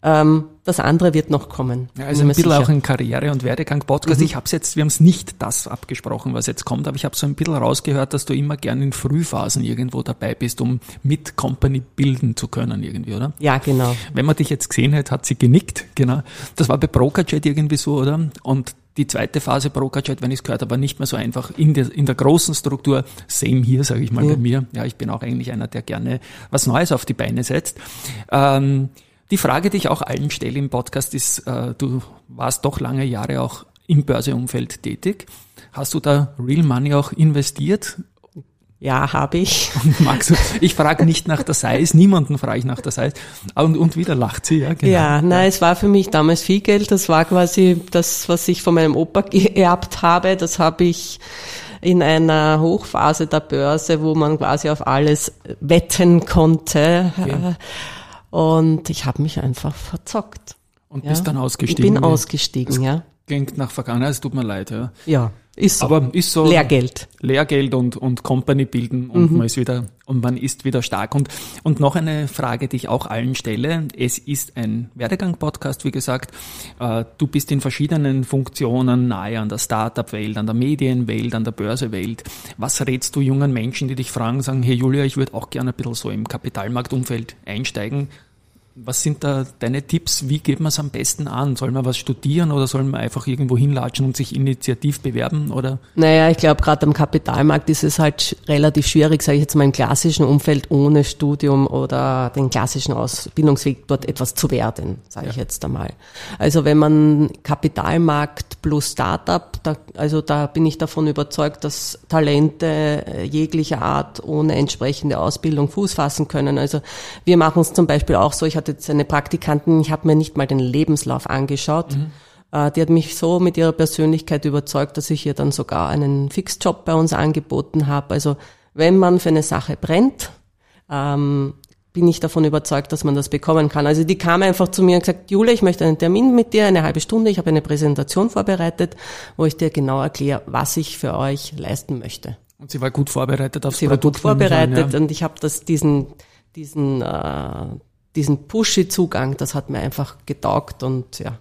Ähm, 0.01 0.45
das 0.63 0.79
andere 0.79 1.13
wird 1.13 1.29
noch 1.29 1.49
kommen. 1.49 1.89
Ja, 1.97 2.05
also 2.05 2.21
ein 2.21 2.27
bisschen 2.29 2.43
sicher. 2.43 2.59
auch 2.59 2.69
ein 2.69 2.81
Karriere- 2.81 3.31
und 3.31 3.43
Werdegang-Podcast. 3.43 4.19
Mhm. 4.19 4.25
Ich 4.25 4.35
habe 4.35 4.45
jetzt, 4.49 4.75
wir 4.75 4.81
haben 4.81 4.87
es 4.87 4.99
nicht 4.99 5.41
das 5.41 5.67
abgesprochen, 5.67 6.33
was 6.33 6.45
jetzt 6.45 6.63
kommt, 6.63 6.87
aber 6.87 6.95
ich 6.95 7.05
habe 7.05 7.15
so 7.15 7.25
ein 7.25 7.35
bisschen 7.35 7.55
rausgehört, 7.55 8.13
dass 8.13 8.25
du 8.25 8.33
immer 8.33 8.55
gern 8.55 8.81
in 8.81 8.93
Frühphasen 8.93 9.63
irgendwo 9.63 10.01
dabei 10.03 10.35
bist, 10.35 10.61
um 10.61 10.79
mit 11.03 11.35
Company 11.35 11.81
bilden 11.95 12.37
zu 12.37 12.47
können 12.47 12.83
irgendwie, 12.83 13.13
oder? 13.13 13.33
Ja, 13.39 13.57
genau. 13.57 13.95
Wenn 14.13 14.25
man 14.25 14.35
dich 14.35 14.49
jetzt 14.49 14.69
gesehen 14.69 14.95
hat, 14.95 15.11
hat 15.11 15.25
sie 15.25 15.37
genickt, 15.37 15.85
genau. 15.95 16.21
Das 16.55 16.69
war 16.69 16.77
bei 16.77 16.87
Brokerjet 16.87 17.45
irgendwie 17.45 17.77
so, 17.77 17.97
oder? 17.97 18.29
Und 18.43 18.75
die 18.95 19.07
zweite 19.07 19.41
Phase 19.41 19.69
Brokerjet, 19.69 20.21
wenn 20.21 20.31
ich 20.31 20.39
es 20.39 20.43
gehört 20.43 20.61
habe, 20.61 20.71
war 20.71 20.77
nicht 20.77 20.99
mehr 20.99 21.07
so 21.07 21.17
einfach 21.17 21.51
in 21.57 21.73
der, 21.73 21.91
in 21.91 22.05
der 22.05 22.15
großen 22.15 22.53
Struktur. 22.53 23.05
Same 23.27 23.63
hier, 23.63 23.83
sage 23.83 24.01
ich 24.01 24.11
mal 24.11 24.25
ja. 24.25 24.33
bei 24.33 24.37
mir. 24.37 24.65
Ja, 24.73 24.85
ich 24.85 24.95
bin 24.95 25.09
auch 25.09 25.21
eigentlich 25.21 25.51
einer, 25.51 25.67
der 25.67 25.81
gerne 25.81 26.19
was 26.51 26.67
Neues 26.67 26.91
auf 26.91 27.05
die 27.05 27.13
Beine 27.13 27.43
setzt. 27.43 27.77
Ähm, 28.31 28.89
die 29.31 29.37
Frage, 29.37 29.69
die 29.69 29.77
ich 29.77 29.87
auch 29.89 30.01
allen 30.01 30.31
stelle 30.31 30.57
im 30.57 30.69
Podcast, 30.69 31.13
ist, 31.13 31.39
äh, 31.39 31.73
du 31.77 32.01
warst 32.27 32.65
doch 32.65 32.79
lange 32.79 33.05
Jahre 33.05 33.41
auch 33.41 33.65
im 33.87 34.05
Börseumfeld 34.05 34.83
tätig. 34.83 35.25
Hast 35.71 35.93
du 35.93 35.99
da 35.99 36.33
Real 36.39 36.63
Money 36.63 36.93
auch 36.93 37.11
investiert? 37.11 37.97
Ja, 38.81 39.11
habe 39.11 39.39
ich. 39.39 39.71
Magst 39.99 40.29
du, 40.29 40.35
ich 40.61 40.73
frage 40.73 41.05
nicht 41.05 41.27
nach 41.27 41.43
der 41.43 41.53
Size, 41.53 41.97
niemanden 41.97 42.37
frage 42.37 42.59
ich 42.59 42.65
nach 42.65 42.79
der 42.79 42.93
Size. 42.93 43.13
Und, 43.55 43.75
und 43.75 43.97
wieder 43.97 44.15
lacht 44.15 44.45
sie, 44.45 44.59
ja, 44.59 44.73
genau. 44.73 44.91
Ja, 44.91 45.21
nein, 45.21 45.49
es 45.49 45.61
war 45.61 45.75
für 45.75 45.89
mich 45.89 46.09
damals 46.09 46.41
viel 46.41 46.61
Geld. 46.61 46.89
Das 46.89 47.09
war 47.09 47.25
quasi 47.25 47.81
das, 47.91 48.29
was 48.29 48.47
ich 48.47 48.63
von 48.63 48.75
meinem 48.75 48.95
Opa 48.95 49.21
geerbt 49.21 50.01
habe. 50.01 50.37
Das 50.37 50.59
habe 50.59 50.85
ich 50.85 51.19
in 51.81 52.01
einer 52.01 52.59
Hochphase 52.61 53.27
der 53.27 53.41
Börse, 53.41 54.01
wo 54.01 54.15
man 54.15 54.37
quasi 54.37 54.69
auf 54.69 54.87
alles 54.87 55.33
wetten 55.59 56.25
konnte. 56.25 57.13
Okay. 57.17 57.55
Und 58.29 58.89
ich 58.89 59.05
habe 59.05 59.21
mich 59.21 59.41
einfach 59.41 59.75
verzockt. 59.75 60.55
Und 60.87 61.03
ja. 61.03 61.11
bist 61.11 61.27
dann 61.27 61.37
ausgestiegen? 61.37 61.85
Ich 61.85 61.93
bin 61.93 62.03
ausgestiegen, 62.03 62.81
ja. 62.81 63.03
Klingt 63.29 63.59
nach 63.59 63.69
Vergangenheit, 63.69 64.09
es 64.09 64.21
tut 64.21 64.33
mir 64.33 64.41
leid, 64.41 64.71
ja. 64.71 64.91
Ja, 65.05 65.31
ist 65.55 65.77
so. 65.77 65.85
Aber 65.85 66.09
ist 66.13 66.31
so. 66.31 66.49
Lehrgeld. 66.49 67.07
Lehrgeld 67.19 67.75
und, 67.75 67.95
und 67.95 68.23
Company 68.23 68.65
bilden 68.65 69.11
und 69.11 69.31
mhm. 69.31 69.37
man 69.37 69.45
ist 69.45 69.55
wieder, 69.55 69.85
und 70.07 70.23
man 70.23 70.35
ist 70.35 70.65
wieder 70.65 70.81
stark. 70.81 71.13
Und, 71.13 71.27
und 71.61 71.79
noch 71.79 71.95
eine 71.95 72.27
Frage, 72.27 72.67
die 72.67 72.77
ich 72.77 72.87
auch 72.87 73.05
allen 73.05 73.35
stelle. 73.35 73.87
Es 73.95 74.17
ist 74.17 74.57
ein 74.57 74.89
Werdegang-Podcast, 74.95 75.85
wie 75.85 75.91
gesagt. 75.91 76.31
Äh, 76.79 77.05
du 77.19 77.27
bist 77.27 77.51
in 77.51 77.61
verschiedenen 77.61 78.23
Funktionen 78.23 79.09
nahe 79.09 79.39
an 79.39 79.47
der 79.47 79.59
Startup-Welt, 79.59 80.35
an 80.35 80.47
der 80.47 80.55
Medienwelt, 80.55 81.35
an 81.35 81.43
der 81.43 81.51
Börsewelt. 81.51 82.23
Was 82.57 82.81
rätst 82.87 83.15
du 83.15 83.21
jungen 83.21 83.53
Menschen, 83.53 83.87
die 83.87 83.95
dich 83.95 84.09
fragen, 84.09 84.41
sagen, 84.41 84.63
hey 84.63 84.73
Julia, 84.73 85.03
ich 85.03 85.17
würde 85.17 85.35
auch 85.35 85.51
gerne 85.51 85.69
ein 85.69 85.75
bisschen 85.75 85.93
so 85.93 86.09
im 86.09 86.27
Kapitalmarktumfeld 86.27 87.35
einsteigen? 87.45 88.07
Was 88.75 89.03
sind 89.03 89.23
da 89.23 89.45
deine 89.59 89.81
Tipps? 89.81 90.29
Wie 90.29 90.39
geht 90.39 90.59
man 90.59 90.67
es 90.67 90.79
am 90.79 90.89
besten 90.89 91.27
an? 91.27 91.55
Soll 91.55 91.71
man 91.71 91.83
was 91.85 91.97
studieren 91.97 92.51
oder 92.51 92.65
soll 92.67 92.83
man 92.83 93.01
einfach 93.01 93.27
irgendwo 93.27 93.57
hinlatschen 93.57 94.05
und 94.05 94.15
sich 94.15 94.33
initiativ 94.35 95.01
bewerben? 95.01 95.51
Oder? 95.51 95.79
Naja, 95.95 96.29
ich 96.29 96.37
glaube, 96.37 96.61
gerade 96.61 96.85
am 96.85 96.93
Kapitalmarkt 96.93 97.69
ist 97.69 97.83
es 97.83 97.99
halt 97.99 98.37
relativ 98.47 98.87
schwierig, 98.87 99.21
sage 99.21 99.37
ich 99.37 99.41
jetzt 99.41 99.55
mal 99.55 99.65
im 99.65 99.71
klassischen 99.71 100.25
Umfeld 100.25 100.71
ohne 100.71 101.03
Studium 101.03 101.67
oder 101.67 102.31
den 102.35 102.49
klassischen 102.49 102.93
Ausbildungsweg 102.93 103.87
dort 103.87 104.07
etwas 104.07 104.35
zu 104.35 104.49
werden, 104.49 104.99
sage 105.09 105.25
ja. 105.25 105.31
ich 105.31 105.37
jetzt 105.37 105.65
einmal. 105.65 105.89
Also 106.37 106.63
wenn 106.63 106.77
man 106.77 107.31
Kapitalmarkt 107.43 108.61
plus 108.61 108.91
Startup, 108.91 109.51
da, 109.63 109.75
also 109.99 110.21
da 110.21 110.47
bin 110.47 110.65
ich 110.65 110.77
davon 110.77 111.07
überzeugt, 111.07 111.63
dass 111.63 111.99
Talente 112.07 113.05
jeglicher 113.29 113.81
Art 113.81 114.23
ohne 114.23 114.55
entsprechende 114.55 115.19
Ausbildung 115.19 115.69
Fuß 115.69 115.93
fassen 115.93 116.27
können. 116.27 116.57
Also 116.57 116.81
wir 117.25 117.37
machen 117.37 117.61
es 117.61 117.73
zum 117.73 117.85
Beispiel 117.85 118.15
auch 118.15 118.33
so, 118.33 118.45
ich 118.45 118.57
hatte 118.57 118.71
jetzt 118.71 118.89
eine 118.89 119.05
Praktikantin, 119.05 119.81
ich 119.81 119.91
habe 119.91 120.07
mir 120.07 120.15
nicht 120.15 120.37
mal 120.37 120.47
den 120.47 120.59
Lebenslauf 120.59 121.29
angeschaut. 121.29 121.95
Mhm. 121.95 122.11
Äh, 122.51 122.71
die 122.71 122.81
hat 122.81 122.89
mich 122.89 123.17
so 123.17 123.39
mit 123.39 123.57
ihrer 123.57 123.71
Persönlichkeit 123.71 124.45
überzeugt, 124.45 124.97
dass 124.97 125.09
ich 125.09 125.25
ihr 125.25 125.33
dann 125.33 125.51
sogar 125.51 125.89
einen 125.89 126.31
Fixjob 126.31 126.85
bei 126.85 126.93
uns 126.93 127.13
angeboten 127.13 127.87
habe. 127.87 128.13
Also 128.13 128.37
wenn 128.73 128.97
man 128.97 129.19
für 129.19 129.29
eine 129.29 129.43
Sache 129.43 129.77
brennt, 129.79 130.31
ähm, 130.89 131.55
bin 131.99 132.07
ich 132.07 132.21
davon 132.21 132.45
überzeugt, 132.45 132.93
dass 132.93 133.03
man 133.03 133.13
das 133.13 133.27
bekommen 133.27 133.67
kann. 133.67 133.85
Also 133.85 134.05
die 134.05 134.17
kam 134.17 134.41
einfach 134.41 134.69
zu 134.69 134.83
mir 134.83 134.95
und 134.95 135.01
gesagt, 135.01 135.31
Julia, 135.31 135.51
ich 135.51 135.61
möchte 135.61 135.83
einen 135.83 135.97
Termin 135.97 136.33
mit 136.33 136.53
dir, 136.53 136.65
eine 136.65 136.81
halbe 136.81 137.01
Stunde. 137.01 137.29
Ich 137.29 137.37
habe 137.37 137.49
eine 137.49 137.61
Präsentation 137.61 138.29
vorbereitet, 138.29 138.95
wo 139.35 139.45
ich 139.45 139.57
dir 139.57 139.69
genau 139.69 140.01
erkläre, 140.01 140.41
was 140.45 140.77
ich 140.77 140.97
für 140.97 141.17
euch 141.17 141.53
leisten 141.57 141.99
möchte. 141.99 142.37
Und 142.57 142.71
sie 142.71 142.79
war 142.79 142.89
gut 142.89 143.09
vorbereitet 143.09 143.65
aufs 143.65 143.79
sie 143.79 143.87
Produkt. 143.87 144.17
Sie 144.17 144.23
war 144.23 144.37
gut 144.37 144.39
vorbereitet 144.39 144.85
an, 144.85 144.91
ja. 144.91 144.97
und 144.97 145.11
ich 145.11 145.23
habe 145.23 145.33
das 145.41 145.65
diesen 145.65 146.07
diesen 146.55 147.01
äh, 147.01 147.65
diesen 148.15 148.47
Pushy-Zugang, 148.47 149.35
das 149.35 149.55
hat 149.55 149.69
mir 149.69 149.79
einfach 149.79 150.17
getaugt 150.25 150.83
und 150.83 151.19
ja. 151.19 151.37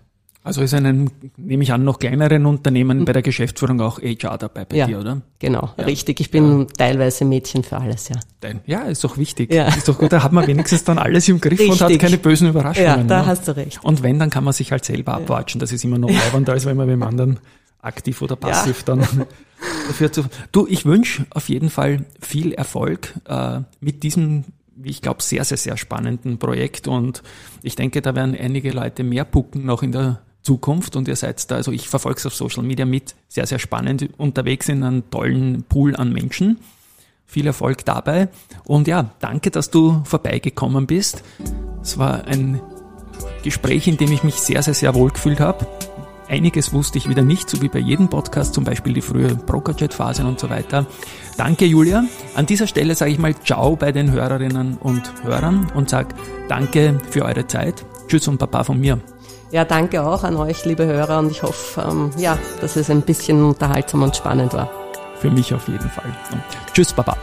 Also 0.49 0.63
ist 0.63 0.73
einem, 0.73 1.11
nehme 1.37 1.63
ich 1.63 1.75
an, 1.75 1.85
noch 1.85 1.99
kleineren 1.99 2.47
Unternehmen 2.47 3.05
bei 3.05 3.13
der 3.13 3.21
Geschäftsführung 3.21 3.83
auch 3.83 4.01
HR 4.01 4.39
dabei 4.39 4.65
bei 4.65 4.77
ja, 4.77 4.87
dir, 4.87 4.99
oder? 5.01 5.21
Genau, 5.39 5.75
ja. 5.77 5.85
richtig. 5.85 6.21
Ich 6.21 6.31
bin 6.31 6.61
ja. 6.61 6.67
teilweise 6.79 7.27
Mädchen 7.27 7.65
für 7.65 7.77
alles, 7.77 8.09
ja. 8.09 8.17
Ja, 8.65 8.85
ist 8.85 9.05
doch 9.05 9.19
wichtig. 9.19 9.53
Ja. 9.53 9.69
Ist 9.69 9.87
doch 9.89 9.99
gut, 9.99 10.11
da 10.11 10.23
hat 10.23 10.33
man 10.33 10.47
wenigstens 10.47 10.85
dann 10.85 10.97
alles 10.97 11.29
im 11.29 11.39
Griff 11.39 11.61
richtig. 11.61 11.83
und 11.83 11.83
hat 11.83 11.99
keine 11.99 12.17
bösen 12.17 12.49
Überraschungen. 12.49 12.89
Ja, 12.89 12.97
da 12.97 13.21
ne? 13.21 13.27
hast 13.27 13.47
du 13.47 13.57
recht. 13.59 13.85
Und 13.85 14.03
wenn, 14.03 14.19
dann 14.19 14.31
kann 14.31 14.43
man 14.43 14.55
sich 14.55 14.73
halt 14.73 14.87
selber 14.87 15.13
abwatschen. 15.13 15.61
Das 15.61 15.71
ist 15.71 15.85
immer 15.85 15.99
noch 15.99 16.09
leibender, 16.09 16.55
als 16.55 16.65
wenn 16.65 16.79
man 16.79 16.87
mit 16.87 16.95
dem 16.95 17.03
anderen 17.03 17.41
aktiv 17.83 18.23
oder 18.23 18.37
passiv 18.37 18.85
dann 18.85 19.01
dafür 19.87 20.11
zu. 20.11 20.25
Du, 20.51 20.67
ich 20.67 20.87
wünsche 20.87 21.27
auf 21.29 21.51
jeden 21.51 21.69
Fall 21.69 22.07
viel 22.23 22.55
Erfolg 22.55 23.13
äh, 23.29 23.61
mit 23.81 24.03
diesem 24.03 24.45
wie 24.81 24.91
ich 24.91 25.03
glaube, 25.03 25.23
sehr, 25.23 25.45
sehr, 25.45 25.57
sehr 25.57 25.77
spannenden 25.77 26.39
Projekt 26.39 26.89
und 26.89 27.23
ich 27.63 27.75
denke, 27.75 28.01
da 28.01 28.15
werden 28.15 28.37
einige 28.39 28.71
Leute 28.71 29.03
mehr 29.03 29.25
pucken 29.25 29.67
noch 29.67 29.83
in 29.83 29.93
der 29.93 30.21
Zukunft 30.49 30.97
und 30.97 31.09
ihr 31.09 31.17
seid 31.17 31.51
da, 31.51 31.57
also 31.57 31.73
ich 31.73 31.91
verfolge 31.91 32.19
es 32.21 32.25
auf 32.25 32.35
Social 32.35 32.63
Media 32.63 32.87
mit, 32.87 33.15
sehr, 33.29 33.47
sehr 33.47 33.59
spannend 33.59 34.09
unterwegs 34.17 34.71
in 34.71 34.83
einem 34.83 35.11
tollen 35.11 35.63
Pool 35.65 35.95
an 35.95 36.11
Menschen. 36.11 36.59
Viel 37.27 37.47
Erfolg 37.47 37.85
dabei 37.85 38.29
und 38.65 38.89
ja, 38.89 39.11
danke, 39.21 39.51
dass 39.51 39.71
du 39.71 40.01
vorbeigekommen 40.05 40.87
bist. 40.87 41.23
Es 41.83 41.99
war 41.99 42.25
ein 42.25 42.63
Gespräch, 43.45 43.87
in 43.89 43.99
dem 43.99 44.11
ich 44.11 44.25
mich 44.25 44.37
sehr, 44.37 44.63
sehr, 44.63 44.73
sehr 44.73 44.95
wohl 44.95 45.11
gefühlt 45.11 45.39
habe. 45.39 45.67
Einiges 46.31 46.73
wusste 46.73 46.97
ich 46.97 47.11
wieder 47.11 47.23
nicht, 47.23 47.51
so 47.51 47.61
wie 47.61 47.69
bei 47.69 47.79
jedem 47.79 48.09
Podcast, 48.09 48.55
zum 48.55 48.65
Beispiel 48.65 48.95
die 48.95 49.03
frühe 49.03 49.35
Brokerjet-Phase 49.35 50.25
und 50.25 50.41
so 50.41 50.49
weiter. 50.49 50.87
Danke, 51.37 51.67
Julia. 51.67 52.05
An 52.35 52.47
dieser 52.47 52.67
Stelle 52.67 52.95
sage 52.95 53.11
ich 53.11 53.19
mal 53.19 53.35
Ciao 53.45 53.77
bei 53.77 53.93
den 53.93 54.11
Hörerinnen 54.11 54.79
und 54.79 55.13
Hörern 55.25 55.71
und 55.75 55.91
sage 55.91 56.15
Danke 56.49 56.99
für 57.11 57.27
eure 57.27 57.47
Zeit. 57.47 57.85
Tschüss 58.09 58.27
und 58.27 58.39
Papa 58.39 58.65
von 58.65 58.81
mir. 58.81 58.99
Ja, 59.51 59.65
danke 59.65 60.03
auch 60.03 60.25
an 60.25 60.37
euch, 60.37 60.65
liebe 60.65 60.85
Hörer, 60.85 61.21
und 61.21 61.31
ich 61.31 61.43
hoffe, 61.43 61.87
ähm, 61.89 62.11
ja, 62.19 62.39
dass 62.61 62.77
es 62.77 62.91
ein 62.91 63.03
bisschen 63.03 63.43
unterhaltsam 63.43 64.03
und 64.03 64.17
spannend 64.17 64.53
war. 64.53 64.71
Für 65.21 65.31
mich 65.31 65.55
auf 65.55 65.69
jeden 65.69 65.89
Fall. 65.89 66.15
Und 66.33 66.43
tschüss, 66.75 66.93
Papa. 66.93 67.17